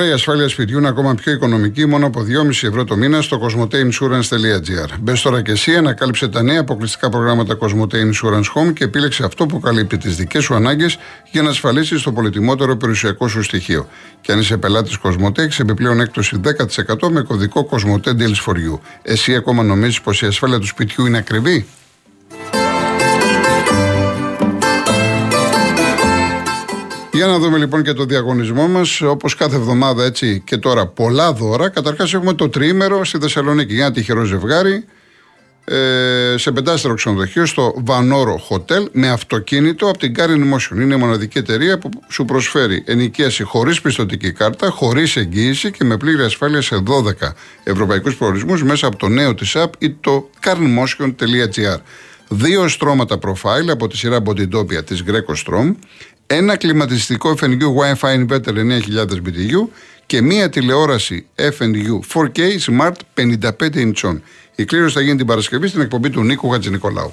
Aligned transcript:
Τώρα 0.00 0.12
η 0.12 0.14
ασφάλεια 0.14 0.48
σπιτιού 0.48 0.78
είναι 0.78 0.88
ακόμα 0.88 1.14
πιο 1.14 1.32
οικονομική, 1.32 1.86
μόνο 1.86 2.06
από 2.06 2.20
2,5 2.20 2.68
ευρώ 2.68 2.84
το 2.84 2.96
μήνα 2.96 3.22
στο 3.22 3.40
cosmoteinsurance.gr. 3.42 4.98
Μπες 5.00 5.22
τώρα 5.22 5.42
και 5.42 5.50
εσύ, 5.50 5.76
ανακάλυψε 5.76 6.28
τα 6.28 6.42
νέα 6.42 6.60
αποκλειστικά 6.60 7.08
προγράμματα 7.08 7.58
Cosmote 7.60 7.94
Insurance 7.94 8.52
Home 8.54 8.72
και 8.74 8.84
επίλεξε 8.84 9.24
αυτό 9.24 9.46
που 9.46 9.60
καλύπτει 9.60 9.96
τις 9.96 10.16
δικές 10.16 10.44
σου 10.44 10.54
ανάγκες 10.54 10.98
για 11.30 11.42
να 11.42 11.48
ασφαλίσεις 11.48 12.02
το 12.02 12.12
πολυτιμότερο 12.12 12.76
περιουσιακό 12.76 13.28
σου 13.28 13.42
στοιχείο. 13.42 13.88
Και 14.20 14.32
αν 14.32 14.38
είσαι 14.38 14.56
πελάτης 14.56 14.98
Cosmote, 15.02 15.38
έχει 15.38 15.62
επιπλέον 15.62 16.00
έκπτωση 16.00 16.40
10% 16.44 17.08
με 17.10 17.20
κωδικό 17.20 17.68
Cosmote 17.70 18.08
Deals 18.08 18.44
for 18.46 18.54
You. 18.54 18.78
Εσύ 19.02 19.34
ακόμα 19.34 19.62
νομίζεις 19.62 20.00
πως 20.00 20.22
η 20.22 20.26
ασφάλεια 20.26 20.58
του 20.58 20.66
σπιτιού 20.66 21.06
είναι 21.06 21.18
ακριβή; 21.18 21.66
Για 27.20 27.28
να 27.28 27.38
δούμε 27.38 27.58
λοιπόν 27.58 27.82
και 27.82 27.92
το 27.92 28.04
διαγωνισμό 28.04 28.68
μας. 28.68 29.00
Όπως 29.00 29.34
κάθε 29.34 29.56
εβδομάδα 29.56 30.04
έτσι 30.04 30.42
και 30.44 30.56
τώρα 30.56 30.86
πολλά 30.86 31.32
δώρα. 31.32 31.68
Καταρχάς 31.68 32.14
έχουμε 32.14 32.32
το 32.34 32.48
τρίμερο 32.48 33.04
στη 33.04 33.18
Θεσσαλονίκη 33.18 33.74
για 33.74 33.84
ένα 33.84 33.94
τυχερό 33.94 34.24
ζευγάρι 34.24 34.84
ε, 35.64 36.34
σε 36.36 36.52
πεντάστερο 36.52 36.94
ξενοδοχείο 36.94 37.46
στο 37.46 37.74
Βανόρο 37.84 38.40
Hotel 38.48 38.84
με 38.92 39.08
αυτοκίνητο 39.08 39.88
από 39.88 39.98
την 39.98 40.14
Carin 40.18 40.54
Motion. 40.54 40.74
Είναι 40.74 40.94
η 40.94 40.98
μοναδική 40.98 41.38
εταιρεία 41.38 41.78
που 41.78 41.88
σου 42.08 42.24
προσφέρει 42.24 42.82
ενοικίαση 42.86 43.42
χωρίς 43.42 43.80
πιστοτική 43.80 44.32
κάρτα, 44.32 44.70
χωρίς 44.70 45.16
εγγύηση 45.16 45.70
και 45.70 45.84
με 45.84 45.96
πλήρη 45.96 46.22
ασφάλεια 46.22 46.62
σε 46.62 46.82
12 47.22 47.32
ευρωπαϊκούς 47.64 48.16
προορισμούς 48.16 48.62
μέσα 48.62 48.86
από 48.86 48.96
το 48.96 49.08
νέο 49.08 49.34
της 49.34 49.56
app 49.56 49.70
ή 49.78 49.90
το 49.90 50.30
carnmotion.gr. 50.44 51.80
Δύο 52.32 52.68
στρώματα 52.68 53.18
profile 53.22 53.68
από 53.70 53.88
τη 53.88 53.96
σειρά 53.96 54.22
Bodytopia 54.24 54.84
της 54.84 55.04
Greco 55.06 55.34
Strom, 55.44 55.74
ένα 56.32 56.56
κλιματιστικό 56.56 57.34
FNU 57.40 57.62
Wi-Fi 57.80 58.26
Inverter 58.26 58.54
9000 58.54 59.06
BTU 59.08 59.68
και 60.06 60.22
μία 60.22 60.48
τηλεόραση 60.48 61.26
FNU 61.36 62.00
4K 62.14 62.38
Smart 62.38 62.92
55 63.14 63.50
inch. 63.74 64.18
Η 64.54 64.64
κλήρωση 64.64 64.94
θα 64.94 65.00
γίνει 65.00 65.16
την 65.16 65.26
Παρασκευή 65.26 65.68
στην 65.68 65.80
εκπομπή 65.80 66.10
του 66.10 66.22
Νίκου 66.22 66.48
Χατζηνικολάου. 66.48 67.12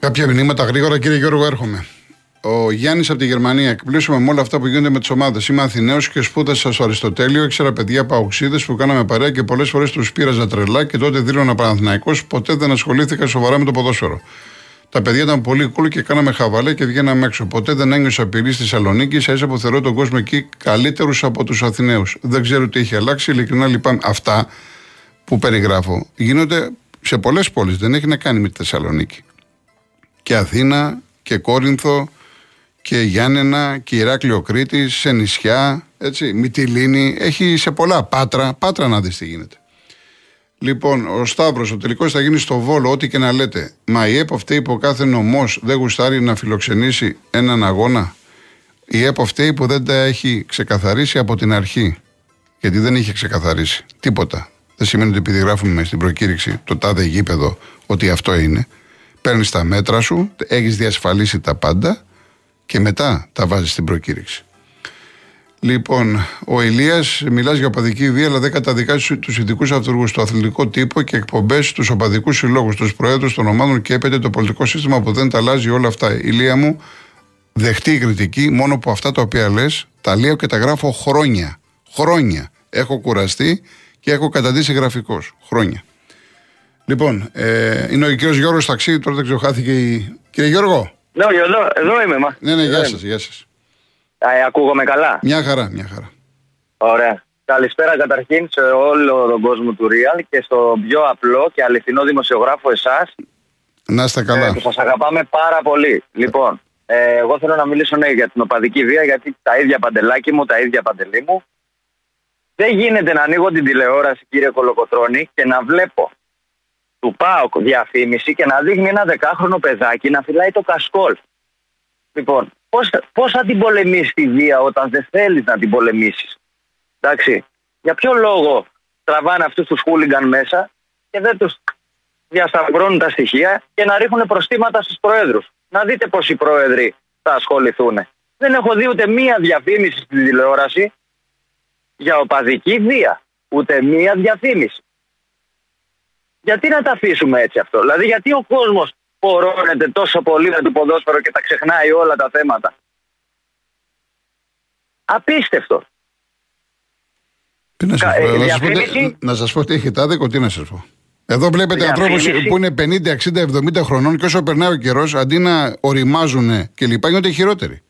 Κάποια 0.00 0.26
μηνύματα 0.26 0.64
γρήγορα, 0.64 0.98
κύριε 0.98 1.16
Γιώργο, 1.16 1.44
έρχομαι. 1.44 1.86
Ο 2.40 2.70
Γιάννης 2.70 3.10
από 3.10 3.18
τη 3.18 3.26
Γερμανία. 3.26 3.70
Εκπλήσουμε 3.70 4.18
με 4.18 4.30
όλα 4.30 4.40
αυτά 4.40 4.58
που 4.58 4.66
γίνονται 4.66 4.90
με 4.90 4.98
τις 4.98 5.10
ομάδες. 5.10 5.48
Είμαι 5.48 5.62
Αθηναίος 5.62 6.08
και 6.08 6.20
σπούδασα 6.20 6.72
στο 6.72 6.84
Αριστοτέλειο. 6.84 7.44
Ήξερα 7.44 7.72
παιδιά 7.72 8.06
παουξίδε 8.06 8.58
που 8.58 8.76
κάναμε 8.76 9.04
παρέα 9.04 9.30
και 9.30 9.42
πολλές 9.42 9.70
φορές 9.70 9.90
τους 9.90 10.12
πήραζα 10.12 10.46
τρελά 10.46 10.84
και 10.84 10.98
τότε 10.98 11.20
δήλωνα 11.20 11.54
Παναθηναϊκός. 11.54 12.24
Ποτέ 12.24 12.54
δεν 12.54 12.70
ασχολήθηκα 12.70 13.26
σοβαρά 13.26 13.58
με 13.58 13.64
το 13.64 13.70
ποδόσφαιρο. 13.70 14.20
Τα 14.88 15.02
παιδιά 15.02 15.22
ήταν 15.22 15.40
πολύ 15.40 15.72
cool 15.76 15.88
και 15.88 16.02
κάναμε 16.02 16.32
χαβαλέ 16.32 16.74
και 16.74 16.84
βγαίναμε 16.84 17.26
έξω. 17.26 17.46
Ποτέ 17.46 17.74
δεν 17.74 17.92
ένιωσα 17.92 18.22
απειλή 18.22 18.52
στη 18.52 18.62
Θεσσαλονίκη. 18.62 19.20
σα 19.20 19.46
που 19.46 19.58
θεωρώ 19.58 19.80
τον 19.80 19.94
κόσμο 19.94 20.18
εκεί 20.20 20.48
καλύτερους 20.56 21.24
από 21.24 21.44
τους 21.44 21.62
Αθηναίους. 21.62 22.16
Δεν 22.20 22.42
ξέρω 22.42 22.68
τι 22.68 22.80
έχει 22.80 22.96
αλλάξει. 22.96 23.30
Ειλικρινά 23.30 23.66
λυπάμαι. 23.66 23.98
Αυτά 24.02 24.46
που 25.24 25.38
περιγράφω 25.38 26.06
γίνονται 26.16 26.70
σε 27.00 27.18
πολλές 27.18 27.50
πόλεις. 27.50 27.76
Δεν 27.76 27.94
έχει 27.94 28.06
να 28.06 28.16
κάνει 28.16 28.40
με 28.40 28.48
τη 28.48 28.54
Θεσσαλονίκη 28.56 29.22
και 30.30 30.36
Αθήνα 30.36 30.98
και 31.22 31.38
Κόρινθο 31.38 32.08
και 32.82 33.00
Γιάννενα 33.00 33.78
και 33.78 33.96
Ηράκλειο 33.96 34.40
Κρήτη, 34.42 34.88
σε 34.88 35.12
νησιά, 35.12 35.86
έτσι, 35.98 36.32
Μυτιλίνη, 36.32 37.16
έχει 37.18 37.56
σε 37.56 37.70
πολλά 37.70 38.02
πάτρα, 38.02 38.54
πάτρα 38.54 38.88
να 38.88 39.00
δεις 39.00 39.16
τι 39.16 39.26
γίνεται. 39.26 39.56
Λοιπόν, 40.58 41.06
ο 41.06 41.24
Σταύρος, 41.24 41.72
ο 41.72 41.76
τελικός 41.76 42.12
θα 42.12 42.20
γίνει 42.20 42.38
στο 42.38 42.58
Βόλο, 42.58 42.90
ό,τι 42.90 43.08
και 43.08 43.18
να 43.18 43.32
λέτε. 43.32 43.72
Μα 43.84 44.08
η 44.08 44.16
ΕΠΟ 44.16 44.38
φταίει 44.38 44.62
που 44.62 44.78
κάθε 44.78 45.04
νομός 45.04 45.60
δεν 45.62 45.76
γουστάρει 45.76 46.20
να 46.20 46.34
φιλοξενήσει 46.34 47.16
έναν 47.30 47.64
αγώνα. 47.64 48.14
Η 48.84 49.04
ΕΠΟ 49.04 49.24
φταίει 49.24 49.52
που 49.52 49.66
δεν 49.66 49.84
τα 49.84 49.94
έχει 49.94 50.44
ξεκαθαρίσει 50.48 51.18
από 51.18 51.36
την 51.36 51.52
αρχή. 51.52 51.96
Γιατί 52.60 52.78
δεν 52.78 52.96
είχε 52.96 53.12
ξεκαθαρίσει 53.12 53.84
τίποτα. 54.00 54.50
Δεν 54.76 54.86
σημαίνει 54.86 55.10
ότι 55.10 55.18
επειδή 55.18 55.38
γράφουμε 55.38 55.84
στην 55.84 55.98
προκήρυξη 55.98 56.60
το 56.64 56.76
τάδε 56.76 57.04
γήπεδο 57.04 57.58
ότι 57.86 58.10
αυτό 58.10 58.34
είναι 58.34 58.66
παίρνεις 59.20 59.50
τα 59.50 59.64
μέτρα 59.64 60.00
σου, 60.00 60.30
έχεις 60.46 60.76
διασφαλίσει 60.76 61.40
τα 61.40 61.54
πάντα 61.54 62.02
και 62.66 62.80
μετά 62.80 63.28
τα 63.32 63.46
βάζεις 63.46 63.70
στην 63.70 63.84
προκήρυξη. 63.84 64.44
Λοιπόν, 65.62 66.26
ο 66.46 66.62
Ηλίας 66.62 67.22
μιλάς 67.30 67.58
για 67.58 67.66
οπαδική 67.66 68.10
βία, 68.10 68.26
αλλά 68.26 68.38
δεν 68.38 68.52
καταδικάζεις 68.52 69.18
τους 69.20 69.38
ειδικούς 69.38 69.72
αυτούργους 69.72 70.12
του 70.12 70.22
αθλητικό 70.22 70.68
τύπο 70.68 71.02
και 71.02 71.16
εκπομπές 71.16 71.66
στου 71.66 71.84
οπαδικούς 71.90 72.36
συλλόγους, 72.38 72.76
τους 72.76 72.94
προέδρους 72.94 73.34
των 73.34 73.46
ομάδων 73.46 73.82
και 73.82 73.94
έπεται 73.94 74.18
το 74.18 74.30
πολιτικό 74.30 74.66
σύστημα 74.66 75.00
που 75.00 75.12
δεν 75.12 75.28
τα 75.28 75.38
αλλάζει 75.38 75.70
όλα 75.70 75.88
αυτά. 75.88 76.12
Ηλία 76.12 76.56
μου, 76.56 76.80
δεχτεί 77.52 77.92
η 77.92 77.98
κριτική, 77.98 78.50
μόνο 78.50 78.78
που 78.78 78.90
αυτά 78.90 79.12
τα 79.12 79.22
οποία 79.22 79.48
λες, 79.48 79.86
τα 80.00 80.16
λέω 80.16 80.36
και 80.36 80.46
τα 80.46 80.56
γράφω 80.56 80.90
χρόνια. 80.90 81.60
Χρόνια. 81.92 82.50
Έχω 82.70 82.98
κουραστεί 82.98 83.62
και 84.00 84.12
έχω 84.12 84.28
καταντήσει 84.28 84.72
γραφικός. 84.72 85.32
Χρόνια. 85.48 85.82
Λοιπόν, 86.90 87.30
ε, 87.32 87.86
είναι 87.92 88.06
ο 88.06 88.14
κύριο 88.14 88.34
Γιώργος 88.34 88.66
Ταξίδη, 88.66 88.98
τώρα 88.98 89.16
δεν 89.16 89.24
ξέρω, 89.24 89.38
χάθηκε 89.38 89.72
η. 89.72 90.18
Κύριε 90.30 90.50
Γιώργο. 90.50 90.92
Ναι, 91.12 91.24
εδώ, 91.24 91.68
εδώ 91.74 92.02
είμαι, 92.02 92.18
μα. 92.18 92.36
Ναι, 92.40 92.54
ναι, 92.54 92.62
γεια 92.62 92.84
σας, 92.84 93.02
γεια 93.02 93.18
σας. 93.18 93.46
Ε, 94.18 94.44
ακούγομαι 94.46 94.84
καλά; 94.84 95.18
Μια 95.22 95.42
χαρά, 95.42 95.68
μια 95.72 95.88
χαρά. 95.94 96.10
Ωραία. 96.76 97.22
Καλησπέρα 97.44 97.96
καταρχήν 97.96 98.48
σε 98.50 98.60
όλο 98.60 99.26
τον 99.26 99.40
κόσμο 99.40 99.72
του 99.72 99.88
Real 99.88 100.20
και 100.28 100.42
στο 100.42 100.76
πιο 100.88 101.00
απλό 101.02 101.50
και 101.54 101.62
αληθινό 101.62 102.04
δημοσιογράφο 102.04 102.70
εσάς. 102.70 103.14
Να 103.86 104.04
είστε 104.04 104.24
καλά. 104.24 104.46
Ε, 104.46 104.52
που 104.52 104.60
σας 104.60 104.78
αγαπάμε 104.78 105.24
πάρα 105.24 105.58
πολύ. 105.62 106.04
Λοιπόν, 106.12 106.60
ε, 106.86 107.16
εγώ 107.16 107.38
θέλω 107.38 107.56
να 107.56 107.66
μιλήσω 107.66 107.96
ναι, 107.96 108.08
για 108.08 108.28
την 108.28 108.42
οπαδική 108.42 108.84
βία, 108.84 109.04
γιατί 109.04 109.36
τα 109.42 109.58
ίδια 109.58 109.78
παντελάκι 109.78 110.32
μου, 110.32 110.44
τα 110.44 110.60
ίδια 110.60 110.82
παντελή 110.82 111.24
μου. 111.26 111.42
Δεν 112.54 112.78
γίνεται 112.78 113.12
να 113.12 113.22
ανοίγω 113.22 113.50
την 113.50 113.64
τηλεόραση, 113.64 114.26
κύριε 114.28 114.50
Κολοκοτρόνη, 114.50 115.28
και 115.34 115.44
να 115.44 115.62
βλέπω 115.62 116.10
του 117.00 117.14
ΠΑΟΚ 117.16 117.58
διαφήμιση 117.58 118.34
και 118.34 118.46
να 118.46 118.60
δείχνει 118.60 118.88
ένα 118.88 119.04
δεκάχρονο 119.04 119.58
παιδάκι 119.58 120.10
να 120.10 120.22
φυλάει 120.22 120.50
το 120.50 120.60
κασκόλ. 120.60 121.16
Λοιπόν, 122.12 122.50
πώς, 122.68 122.90
πώς 123.12 123.30
θα 123.32 123.44
την 123.44 123.58
πολεμήσεις 123.58 124.14
τη 124.14 124.28
βία 124.28 124.60
όταν 124.60 124.90
δεν 124.90 125.06
θέλεις 125.10 125.44
να 125.44 125.58
την 125.58 125.70
πολεμήσεις; 125.70 126.36
Εντάξει, 127.00 127.44
για 127.80 127.94
ποιο 127.94 128.12
λόγο 128.12 128.66
τραβάνε 129.04 129.44
αυτούς 129.44 129.66
τους 129.66 129.80
χούλιγκαν 129.80 130.28
μέσα 130.28 130.70
και 131.10 131.20
δεν 131.20 131.38
τους 131.38 131.58
διασταυρώνουν 132.28 132.98
τα 132.98 133.08
στοιχεία 133.08 133.62
και 133.74 133.84
να 133.84 133.98
ρίχνουν 133.98 134.26
προστήματα 134.26 134.82
στους 134.82 134.96
προέδρους; 135.00 135.50
Να 135.68 135.84
δείτε 135.84 136.06
πώς 136.06 136.28
οι 136.28 136.36
πρόεδροι 136.36 136.94
θα 137.22 137.34
ασχοληθούν. 137.34 138.06
Δεν 138.36 138.54
έχω 138.54 138.74
δει 138.74 138.88
ούτε 138.88 139.06
μία 139.06 139.36
διαφήμιση 139.40 140.00
στην 140.00 140.24
τηλεόραση 140.24 140.92
για 141.96 142.18
οπαδική 142.18 142.78
βία. 142.78 143.20
Ούτε 143.48 143.82
μία 143.82 144.14
διαφήμιση. 144.14 144.82
Γιατί 146.40 146.68
να 146.68 146.82
τα 146.82 146.90
αφήσουμε 146.90 147.40
έτσι 147.40 147.58
αυτό; 147.58 147.80
Δηλαδή, 147.80 148.06
γιατί 148.06 148.32
ο 148.32 148.44
κόσμος 148.48 148.92
πορώνεται 149.18 149.88
τόσο 149.88 150.22
πολύ 150.22 150.50
με 150.50 150.60
το 150.62 150.70
ποδόσφαιρο 150.70 151.20
και 151.20 151.30
τα 151.30 151.40
ξεχνάει 151.40 151.92
όλα 151.92 152.16
τα 152.16 152.28
θέματα; 152.32 152.74
Απίστευτο. 155.04 155.84
Τι 157.76 157.86
να 157.86 157.96
σας, 157.96 158.16
πω, 158.16 158.24
ε, 158.24 158.36
διαφήμιση... 158.36 159.16
να 159.20 159.34
σας 159.34 159.52
πω 159.52 159.64
τι 159.64 159.74
έχετε 159.74 160.00
άδικο, 160.00 160.26
τι 160.26 160.38
να 160.38 160.48
σας 160.48 160.68
πω. 160.68 160.84
Εδώ 161.26 161.50
βλέπετε 161.50 161.86
ανθρώπους 161.86 162.28
που 162.48 162.56
είναι 162.56 162.74
50, 162.78 163.08
60, 163.08 163.80
70 163.80 163.82
χρονών 163.82 164.16
και 164.16 164.24
όσο 164.24 164.42
περνάει 164.42 164.72
ο 164.72 164.76
καιρός, 164.76 165.14
αντί 165.14 165.38
να 165.38 165.76
οριμάζουν 165.80 166.74
και 166.74 166.86
λοιπά, 166.86 167.08
γίνονται 167.08 167.30
χειρότεροι. 167.30 167.82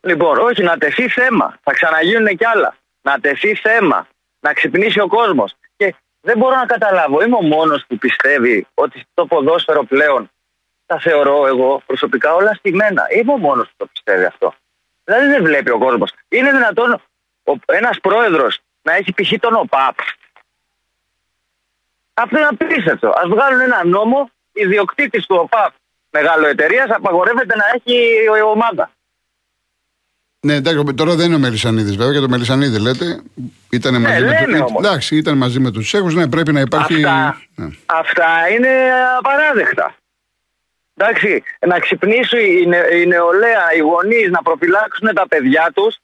Λοιπόν, 0.00 0.38
όχι, 0.38 0.62
να 0.62 0.78
τεθεί 0.78 1.08
θέμα. 1.08 1.58
Θα 1.62 1.72
ξαναγίνουν 1.72 2.36
κι 2.36 2.44
άλλα. 2.54 2.76
Να 3.02 3.20
τεθεί 3.20 3.54
θέμα. 3.54 4.06
Να 4.40 4.52
ξυπνήσει 4.52 5.00
ο 5.00 5.06
κόσμος. 5.06 5.56
Και 6.20 6.28
δεν 6.28 6.38
μπορώ 6.38 6.56
να 6.56 6.66
καταλάβω. 6.66 7.22
Είμαι 7.22 7.36
ο 7.36 7.42
μόνος 7.42 7.84
που 7.86 7.98
πιστεύει 7.98 8.66
ότι 8.74 9.04
το 9.14 9.26
ποδόσφαιρο 9.26 9.84
πλέον 9.84 10.30
τα 10.86 10.98
θεωρώ 10.98 11.46
εγώ 11.46 11.82
προσωπικά 11.86 12.34
όλα 12.34 12.54
στημένα. 12.54 13.06
Είμαι 13.10 13.32
ο 13.32 13.36
μόνος 13.36 13.66
που 13.66 13.74
το 13.76 13.86
πιστεύει 13.86 14.24
αυτό. 14.24 14.54
Δηλαδή 15.04 15.26
δεν 15.26 15.42
βλέπει 15.42 15.70
ο 15.70 15.78
κόσμος. 15.78 16.12
Είναι 16.28 16.50
δυνατόν 16.50 17.02
ένας 17.66 18.00
πρόεδρος 18.00 18.58
να 18.82 18.94
έχει 18.94 19.12
π.χ. 19.12 19.32
τον 19.40 19.54
ΟΠΑΠ. 19.54 19.96
Αυτό 22.14 22.38
είναι 22.38 22.46
απίστευτο. 22.46 23.08
Α 23.08 23.22
βγάλουν 23.26 23.60
ένα 23.60 23.84
νόμο, 23.84 24.30
ιδιοκτήτης 24.52 25.26
του 25.26 25.36
ΟΠΑΠ 25.36 25.72
μεγάλο 26.10 26.46
εταιρείας 26.46 26.90
απαγορεύεται 26.90 27.56
να 27.56 27.64
έχει 27.74 27.96
η 28.36 28.40
ομάδα. 28.40 28.90
Ναι, 30.46 30.54
εντάξει, 30.54 30.94
τώρα 30.94 31.14
δεν 31.14 31.26
είναι 31.26 31.34
ο 31.34 31.38
Μελισανίδης 31.38 31.96
βέβαια. 31.96 32.12
Για 32.12 32.20
το 32.20 32.28
Μελισανίδη 32.28 32.80
λέτε. 32.80 33.22
Ήταν 33.70 34.00
μαζί, 34.00 34.20
λέμε 34.20 34.46
με, 34.46 34.58
όμως. 34.58 34.84
εντάξει, 34.84 35.16
ήταν 35.16 35.36
μαζί 35.36 35.60
με 35.60 35.70
τους 35.70 35.86
Τσέχους. 35.86 36.14
Ναι, 36.14 36.28
πρέπει 36.28 36.52
να 36.52 36.60
υπάρχει. 36.60 36.94
Αυτά, 37.04 37.40
Ναι. 37.54 37.68
αυτά 37.86 38.26
είναι 38.54 38.68
απαράδεκτα. 39.18 39.94
Εντάξει, 40.96 41.42
να 41.66 41.78
ξυπνήσει 41.78 42.60
η, 42.62 42.66
νε, 42.66 42.76
η 43.02 43.06
νεολαία, 43.06 43.64
οι 43.76 43.78
γονείς 43.78 44.30
να 44.30 44.42
προφυλάξουν 44.42 45.14
τα 45.14 45.28
παιδιά 45.28 45.70
τους. 45.74 45.96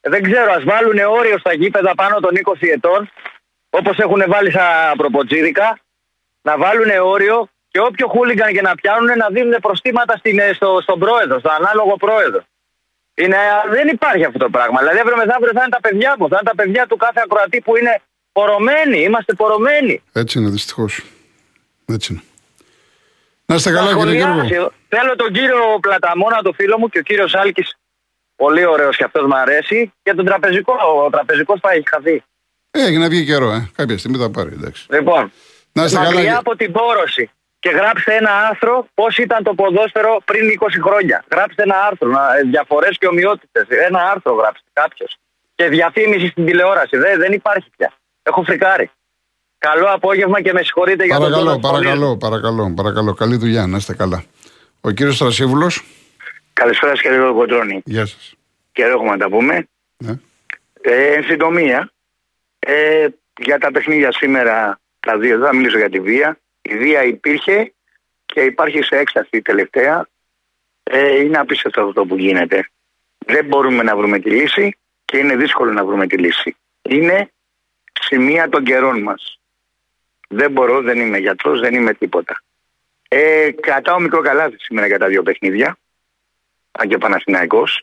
Δεν 0.00 0.22
ξέρω, 0.22 0.52
ας 0.52 0.64
βάλουν 0.64 0.98
όριο 1.18 1.38
στα 1.38 1.52
γήπεδα 1.54 1.94
πάνω 1.94 2.20
των 2.20 2.30
20 2.44 2.68
ετών, 2.74 3.10
όπως 3.70 3.98
έχουν 3.98 4.22
βάλει 4.28 4.50
στα 4.50 4.92
προποτζίδικα. 4.96 5.78
Να 6.42 6.58
βάλουν 6.58 6.90
όριο 7.04 7.48
και 7.68 7.80
όποιο 7.80 8.08
χούλιγκαν 8.08 8.52
και 8.52 8.60
να 8.62 8.74
πιάνουν 8.74 9.16
να 9.16 9.28
δίνουν 9.30 9.54
προστήματα 9.60 10.16
στην, 10.16 10.38
ε, 10.38 10.52
στο, 10.52 10.78
στον 10.82 10.98
πρόεδρο, 10.98 11.38
στον 11.38 11.52
ανάλογο 11.52 11.96
πρόεδρο. 11.96 12.44
Είναι, 13.14 13.36
δεν 13.70 13.88
υπάρχει 13.88 14.24
αυτό 14.24 14.38
το 14.38 14.48
πράγμα. 14.50 14.78
Δηλαδή, 14.78 14.98
αύριο 14.98 15.16
μεθαύριο 15.16 15.52
θα 15.54 15.60
είναι 15.60 15.68
τα 15.70 15.80
παιδιά 15.80 16.14
μου, 16.18 16.28
θα 16.28 16.38
είναι 16.40 16.50
τα 16.50 16.54
παιδιά 16.54 16.86
του 16.86 16.96
κάθε 16.96 17.20
ακροατή 17.24 17.60
που 17.60 17.76
είναι 17.76 18.00
πορωμένοι. 18.32 18.98
Είμαστε 19.02 19.32
πορωμένοι. 19.34 20.02
Έτσι 20.12 20.38
είναι, 20.38 20.48
δυστυχώς. 20.50 21.04
Έτσι 21.88 22.12
είναι. 22.12 22.22
Να 23.46 23.54
είστε 23.54 23.70
καλά, 23.70 23.90
Θα 23.90 23.96
κύριε 23.96 24.20
σχολιάσει. 24.20 24.46
Γιώργο. 24.46 24.72
Θέλω 24.88 25.16
τον 25.16 25.32
κύριο 25.32 25.78
Πλαταμόνα, 25.80 26.42
το 26.42 26.52
φίλο 26.52 26.78
μου, 26.78 26.88
και 26.88 26.98
ο 26.98 27.02
κύριος 27.02 27.34
Άλκης. 27.34 27.76
Πολύ 28.36 28.64
ωραίος 28.64 28.96
και 28.96 29.04
αυτός 29.04 29.26
μου 29.26 29.36
αρέσει. 29.36 29.92
Και 30.02 30.14
τον 30.14 30.24
τραπεζικό. 30.24 30.72
Ο 31.04 31.10
τραπεζικός 31.10 31.60
πάει, 31.60 31.76
έχει 31.76 31.88
χαθεί. 31.88 32.22
Ε, 32.70 32.82
έχει 32.86 32.96
να 32.98 33.08
βγει 33.08 33.24
καιρό, 33.24 33.50
ε. 33.50 33.70
Κάποια 33.76 33.98
στιγμή 33.98 34.18
θα 34.18 34.30
πάρει, 34.30 34.50
εντάξει. 34.52 34.86
Λοιπόν, 34.90 35.32
Να 35.72 35.84
είστε 35.84 35.96
καλά. 35.96 36.06
μακριά 36.08 36.22
κύριε- 36.22 36.38
από 36.38 36.56
την 36.56 36.72
πόρωση. 36.72 37.30
Και 37.64 37.70
γράψτε 37.70 38.14
ένα 38.14 38.32
άρθρο 38.48 38.86
πώς 38.94 39.16
ήταν 39.16 39.42
το 39.42 39.54
ποδόσφαιρο 39.54 40.12
πριν 40.24 40.42
20 40.60 40.66
χρόνια. 40.86 41.24
Γράψτε 41.32 41.62
ένα 41.62 41.76
άρθρο, 41.88 42.08
διαφορές 42.50 42.98
και 42.98 43.06
ομοιότητες. 43.06 43.66
Ένα 43.88 44.00
άρθρο 44.10 44.32
γράψτε 44.34 44.68
κάποιος. 44.72 45.16
Και 45.54 45.68
διαφήμιση 45.68 46.26
στην 46.26 46.44
τηλεόραση. 46.46 46.96
Δεν, 46.96 47.18
δεν 47.18 47.32
υπάρχει 47.32 47.68
πια. 47.76 47.92
Έχω 48.22 48.42
φρικάρει. 48.42 48.90
Καλό 49.58 49.86
απόγευμα 49.86 50.40
και 50.42 50.52
με 50.52 50.62
συγχωρείτε 50.62 51.04
για 51.04 51.14
τον 51.18 51.22
Παρακαλώ, 51.22 51.44
τόνο 51.50 51.58
της 51.60 51.68
φωνής 51.68 51.86
μου. 51.86 52.16
παρακαλώ, 52.16 52.16
παρακαλώ, 52.16 52.74
παρακαλώ. 52.76 53.14
Καλή 53.14 53.36
δουλειά, 53.36 53.66
να 53.66 53.76
είστε 53.76 53.94
καλά. 53.94 54.24
Ο 54.80 54.90
κύριος 54.90 55.14
Στρασίβουλο, 55.14 55.70
Καλησπέρα 56.52 56.92
σας, 56.92 57.02
κύριε 57.02 57.18
Κοντρώνη. 57.18 57.82
γεια 57.84 58.06
σας. 58.06 58.34
Καιρό 58.72 58.90
έχουμε 58.90 59.10
να 59.10 59.16
τα 59.16 59.28
πούμε. 59.28 59.68
Ναι. 59.96 60.12
Ε, 60.80 61.12
εν 61.12 61.24
συντομία, 61.24 61.92
ε, 62.58 63.06
για 63.38 63.58
τα 63.58 63.70
παιχνίδια 63.70 64.12
σήμερα, 64.12 64.78
τα 65.00 65.18
δύο, 65.18 65.38
δεν 65.38 65.46
θα 65.46 65.54
μιλήσω 65.54 65.78
για 65.78 65.90
τη 65.90 66.00
βία. 66.00 66.36
Η 66.62 66.76
βία 66.76 67.04
υπήρχε 67.04 67.72
και 68.24 68.40
υπάρχει 68.40 68.82
σε 68.82 68.96
έκσταση 68.96 69.42
τελευταία. 69.42 70.08
Ε, 70.82 71.20
είναι 71.20 71.38
απίστευτο 71.38 71.82
αυτό 71.82 72.06
που 72.06 72.16
γίνεται. 72.16 72.68
Δεν 73.18 73.44
μπορούμε 73.44 73.82
να 73.82 73.96
βρούμε 73.96 74.18
τη 74.18 74.30
λύση 74.30 74.76
και 75.04 75.18
είναι 75.18 75.36
δύσκολο 75.36 75.72
να 75.72 75.84
βρούμε 75.84 76.06
τη 76.06 76.16
λύση. 76.16 76.56
Είναι 76.82 77.30
σημεία 78.00 78.48
των 78.48 78.64
καιρών 78.64 79.02
μας. 79.02 79.40
Δεν 80.28 80.52
μπορώ, 80.52 80.80
δεν 80.80 80.98
είμαι 80.98 81.18
γιατρός, 81.18 81.60
δεν 81.60 81.74
είμαι 81.74 81.94
τίποτα. 81.94 82.42
Ε, 83.08 83.50
κρατάω 83.60 84.00
μικρό 84.00 84.20
καλάθι 84.20 84.56
σήμερα 84.58 84.86
για 84.86 84.98
τα 84.98 85.06
δύο 85.06 85.22
παιχνίδια. 85.22 85.78
Αν 86.72 86.88
και 86.88 86.98
Παναθηναϊκός. 86.98 87.82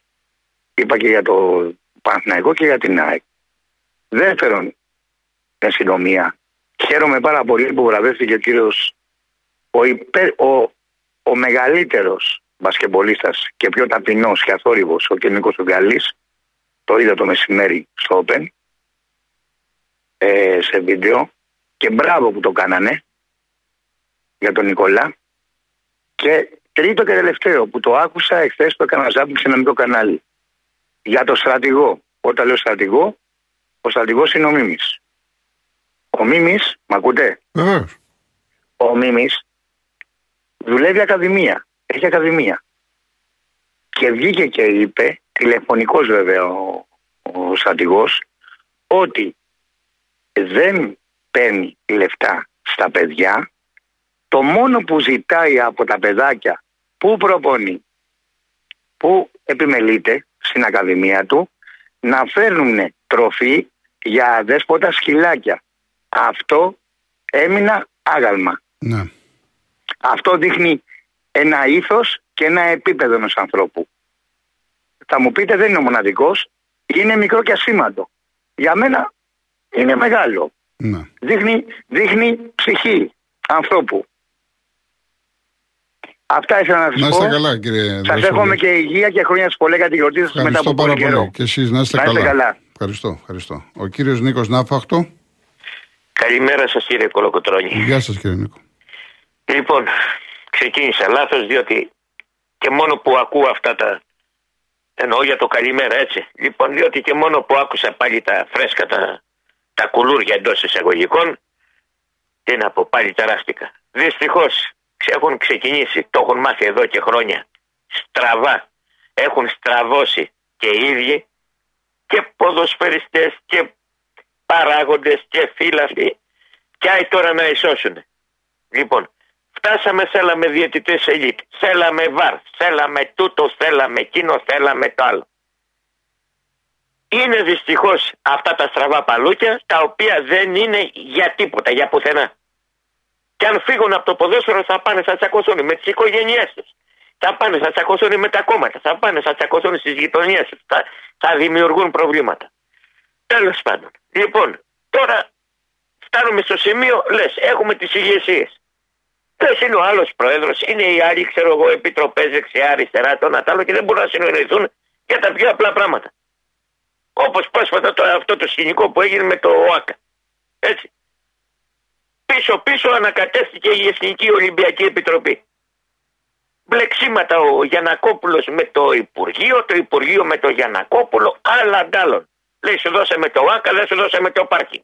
Είπα 0.74 0.98
και 0.98 1.08
για 1.08 1.22
το 1.22 1.70
Παναθηναϊκό 2.02 2.54
και 2.54 2.66
για 2.66 2.78
την 2.78 3.00
ΑΕΚ. 3.00 3.22
Δεύτερον, 4.10 4.76
εν 5.58 5.72
συντομία, 5.72 6.36
χαίρομαι 6.86 7.20
πάρα 7.20 7.44
πολύ 7.44 7.74
που 7.74 7.84
βραβεύτηκε 7.84 8.34
ο 8.34 8.38
κύριος 8.38 8.94
ο, 9.72 9.84
υπε, 9.84 10.34
ο, 10.38 10.72
ο 11.24 11.36
μεγαλύτερος 11.36 12.42
μπασκεμπολίστας 12.58 13.48
και 13.58 13.70
πιο 13.70 13.88
ταπεινός 13.88 14.44
και 14.44 14.52
αθόρυβος, 14.52 15.10
ο 15.10 15.16
κ. 15.16 15.26
Νίκος 15.26 15.58
Ουγγαλής, 15.58 16.14
το 16.84 16.98
είδα 16.98 17.14
το 17.14 17.26
μεσημέρι 17.26 17.88
στο 17.94 18.24
Open, 18.28 18.46
ε, 20.18 20.60
σε 20.62 20.80
βίντεο 20.80 21.30
και 21.78 21.90
μπράβο 21.90 22.32
που 22.32 22.40
το 22.40 22.52
κάνανε 22.52 23.04
για 24.38 24.52
τον 24.52 24.66
Νικολά 24.66 25.16
και 26.16 26.60
τρίτο 26.74 27.04
και 27.04 27.14
τελευταίο 27.14 27.68
που 27.68 27.80
το 27.80 27.96
άκουσα 27.96 28.38
εχθές 28.38 28.76
το 28.76 28.84
έκανα 28.84 29.10
ζάπινγκ 29.10 29.38
σε 29.38 29.48
ένα 29.48 29.58
μικρό 29.58 29.74
κανάλι 29.74 30.24
για 31.02 31.24
το 31.24 31.36
στρατηγό. 31.36 32.02
Όταν 32.22 32.48
λέω 32.48 32.58
στρατηγό, 32.58 33.18
ο 33.82 33.90
στρατηγός 33.90 34.34
είναι 34.34 34.46
ο 34.46 34.52
Μίμης. 34.52 34.99
Ο 36.10 36.26
Μίμης, 36.26 36.78
μ' 36.86 36.94
ακούτε, 36.94 37.40
Βεβαίως. 37.52 37.98
ο 38.78 38.96
Μίμης 38.96 39.42
δουλεύει 40.58 41.00
ακαδημία. 41.00 41.68
Έχει 41.86 42.06
ακαδημία. 42.06 42.64
Και 43.90 44.12
βγήκε 44.12 44.48
και 44.48 44.62
είπε, 44.64 45.20
τηλεφωνικός 45.32 46.08
βέβαια 46.08 46.46
ο, 46.46 46.86
ο 47.22 47.56
στρατηγός, 47.56 48.24
ότι 48.88 49.36
δεν 50.34 50.98
παίρνει 51.32 51.78
λεφτά 51.86 52.48
στα 52.62 52.92
παιδιά, 52.92 53.52
το 54.28 54.42
μόνο 54.42 54.80
που 54.80 55.00
ζητάει 55.00 55.60
από 55.60 55.86
τα 55.86 56.00
παιδάκια 56.00 56.64
που 56.98 57.18
προπονεί, 57.18 57.86
που 58.98 59.32
επιμελείται 59.44 60.26
στην 60.38 60.64
ακαδημία 60.64 61.26
του, 61.26 61.50
να 62.00 62.26
φέρνουν 62.26 62.94
τροφή 63.08 63.68
για 64.04 64.36
αδέσποτα 64.36 64.92
σκυλάκια. 64.92 65.62
Αυτό 66.10 66.78
έμεινα 67.32 67.88
άγαλμα. 68.04 68.62
Ναι. 68.78 69.04
Αυτό 70.00 70.38
δείχνει 70.38 70.84
ένα 71.32 71.66
ήθος 71.68 72.20
και 72.34 72.46
ένα 72.46 72.62
επίπεδο 72.62 73.14
ενός 73.16 73.34
ανθρώπου. 73.38 73.88
Θα 75.08 75.22
μου 75.22 75.32
πείτε 75.32 75.56
δεν 75.58 75.70
είναι 75.70 75.78
ο 75.78 75.82
μοναδικός, 75.82 76.50
είναι 76.86 77.16
μικρό 77.16 77.44
και 77.44 77.52
ασήμαντο. 77.52 78.10
Για 78.56 78.76
μένα 78.76 79.14
είναι 79.76 79.96
μεγάλο. 79.96 80.52
ναι. 80.78 81.02
Δείχνει, 81.22 81.66
δείχνει 81.88 82.38
ψυχή 82.56 83.12
ανθρώπου. 83.48 84.06
Αυτά 86.26 86.62
ήθελα 86.62 86.78
να 86.80 86.86
Να 86.90 86.98
σας 86.98 87.10
είστε 87.10 87.26
πω. 87.26 87.32
καλά, 87.32 87.60
κύριε 87.60 87.90
Σας 87.90 88.02
Δροσούλη. 88.02 88.26
εύχομαι 88.26 88.56
και 88.56 88.68
υγεία 88.68 89.10
και 89.10 89.24
χρόνια 89.24 89.44
σας 89.44 89.58
πολλά 89.58 89.76
για 89.76 89.90
τη 89.90 89.96
γιορτή 89.96 90.20
σας 90.20 90.34
μετά 90.34 90.40
Ευχαριστώ 90.48 90.70
από 90.72 90.82
πάρα 90.82 90.94
πολύ 90.94 91.04
πολύ. 91.06 91.16
καιρό. 91.16 91.30
Και 91.34 91.44
εσείς 91.44 91.72
να 91.72 91.80
είστε 91.80 91.98
Να 91.98 92.04
είστε 92.04 92.16
καλά. 92.16 92.28
καλά. 92.30 92.58
Ευχαριστώ, 92.72 93.18
ευχαριστώ. 93.20 93.64
Ο 93.76 93.88
κύριος 93.88 94.22
Νίκος 94.22 94.48
Νάφαχτο. 94.50 95.08
Καλημέρα 96.20 96.68
σας 96.68 96.86
κύριε 96.86 97.08
Κολοκοτρώνη. 97.08 97.68
Γεια 97.68 98.00
σας, 98.00 98.18
κύριε 98.18 98.36
Νίκο. 98.36 98.58
Λοιπόν, 99.46 99.88
ξεκίνησα 100.50 101.10
λάθος 101.10 101.48
διότι 101.48 101.92
και 102.58 102.70
μόνο 102.70 102.98
που 102.98 103.18
ακούω 103.18 103.50
αυτά 103.50 103.76
τα... 103.76 104.02
Εννοώ 104.94 105.24
για 105.24 105.38
το 105.38 105.48
καλημέρα 105.48 105.96
έτσι. 105.96 106.28
Λοιπόν, 106.34 106.74
διότι 106.74 107.02
και 107.02 107.14
μόνο 107.14 107.42
που 107.42 107.56
άκουσα 107.56 107.94
πάλι 107.94 108.22
τα 108.22 108.48
φρέσκα, 108.54 108.86
τα, 108.86 109.24
τα 109.74 109.88
κουλούρια 109.88 110.36
εντός 110.36 110.64
εισαγωγικών, 110.64 111.40
τι 112.44 112.58
να 112.58 112.72
πω, 112.72 112.86
πάλι 112.86 113.14
ταράστηκα. 113.14 113.72
Δυστυχώς 113.92 114.72
έχουν 114.98 115.38
ξεκινήσει, 115.38 116.08
το 116.10 116.20
έχουν 116.22 116.40
μάθει 116.40 116.66
εδώ 116.66 116.86
και 116.86 117.00
χρόνια, 117.00 117.48
στραβά. 117.88 118.70
Έχουν 119.14 119.48
στραβώσει 119.48 120.32
και 120.58 120.68
οι 120.68 120.86
ίδιοι 120.86 121.26
και 122.06 122.22
ποδοσφαιριστές 122.36 123.38
και 123.46 123.74
παράγοντες 124.52 125.26
και 125.28 125.52
φύλαθοι 125.56 126.18
και 126.78 126.90
άι 126.90 127.06
τώρα 127.06 127.34
να 127.34 127.48
ισώσουν. 127.48 128.04
Λοιπόν, 128.70 129.12
φτάσαμε, 129.52 130.06
θέλαμε 130.06 130.48
διαιτητές 130.48 131.08
ελίτ, 131.08 131.40
θέλαμε 131.60 132.08
βαρ, 132.08 132.36
θέλαμε 132.58 133.12
τούτο, 133.16 133.52
θέλαμε 133.58 134.00
εκείνο, 134.00 134.44
θέλαμε 134.46 134.90
το 134.90 135.04
άλλο. 135.04 135.28
Είναι 137.08 137.42
δυστυχώς 137.44 138.12
αυτά 138.22 138.56
τα 138.56 138.68
στραβά 138.68 139.04
παλούκια 139.04 139.62
τα 139.66 139.80
οποία 139.82 140.24
δεν 140.24 140.56
είναι 140.56 140.90
για 140.94 141.34
τίποτα, 141.38 141.72
για 141.72 141.90
πουθενά. 141.90 142.34
Και 143.38 143.48
αν 143.48 143.62
φύγουν 143.62 143.94
από 143.94 144.06
το 144.06 144.16
ποδόσφαιρο 144.16 144.64
θα 144.64 144.82
πάνε, 144.82 145.04
θα 145.04 145.18
τσακωθούν 145.18 145.66
με 145.66 145.74
τις 145.76 145.86
οικογένειές 145.86 146.54
τους. 146.56 146.70
Θα 147.18 147.36
πάνε, 147.38 147.58
θα 147.58 147.72
τσακωθούν 147.72 148.20
με 148.20 148.30
τα 148.30 148.42
κόμματα, 148.42 148.80
θα 148.80 148.98
πάνε, 148.98 149.22
θα 149.22 149.36
τσακωθούν 149.36 149.78
στις 149.78 149.94
γειτονιές 149.94 150.48
τους, 150.50 150.60
θα, 150.66 150.84
θα 151.18 151.36
δημιουργούν 151.38 151.92
προβλήματα. 151.92 152.52
Τέλος 153.34 153.62
πάντων. 153.62 153.92
Λοιπόν, 154.10 154.60
τώρα 154.90 155.30
φτάνουμε 156.00 156.42
στο 156.42 156.58
σημείο, 156.58 157.06
λες, 157.10 157.36
έχουμε 157.38 157.76
τις 157.76 157.94
ηγεσίες. 157.94 158.62
Λες, 159.42 159.60
είναι 159.60 159.76
ο 159.76 159.84
άλλος 159.84 160.12
πρόεδρος, 160.16 160.62
είναι 160.62 160.84
οι 160.84 161.02
άλλοι, 161.02 161.26
ξέρω 161.26 161.52
εγώ, 161.52 161.70
επιτροπές 161.70 162.30
δεξιά, 162.30 162.72
αριστερά, 162.72 163.18
το 163.18 163.26
ένα 163.26 163.44
τ' 163.44 163.50
άλλο 163.50 163.64
και 163.64 163.74
δεν 163.74 163.84
μπορούν 163.84 164.02
να 164.02 164.10
συνοηθούν 164.10 164.72
για 165.06 165.20
τα 165.20 165.32
πιο 165.32 165.50
απλά 165.50 165.74
πράγματα. 165.74 166.12
Όπως 167.14 167.50
πρόσφατα 167.50 167.94
το, 167.94 168.04
αυτό 168.04 168.38
το 168.38 168.48
σκηνικό 168.48 168.92
που 168.92 169.02
έγινε 169.02 169.24
με 169.24 169.38
το 169.38 169.50
ΟΑΚΑ. 169.50 169.96
Έτσι. 170.60 170.92
Πίσω-πίσω 172.26 172.90
ανακατεύτηκε 172.90 173.70
η 173.70 173.88
Εθνική 173.88 174.32
Ολυμπιακή 174.32 174.84
Επιτροπή. 174.84 175.44
Μπλεξίματα 176.64 177.40
ο 177.40 177.64
Γιανακόπουλος 177.64 178.46
με 178.48 178.64
το 178.64 178.92
Υπουργείο, 178.92 179.66
το 179.66 179.76
Υπουργείο 179.76 180.26
με 180.26 180.38
το 180.38 180.50
Γιανακόπουλο, 180.50 181.38
άλλα 181.42 181.78
αντάλλων. 181.78 182.30
Λέει 182.62 182.78
σου 182.78 182.92
δώσαμε 182.92 183.30
το 183.30 183.42
ΟΑΚΑ, 183.42 183.74
δεν 183.74 183.88
σου 183.88 183.96
δώσαμε 183.96 184.32
το 184.32 184.46
πάρκινγκ. 184.46 184.84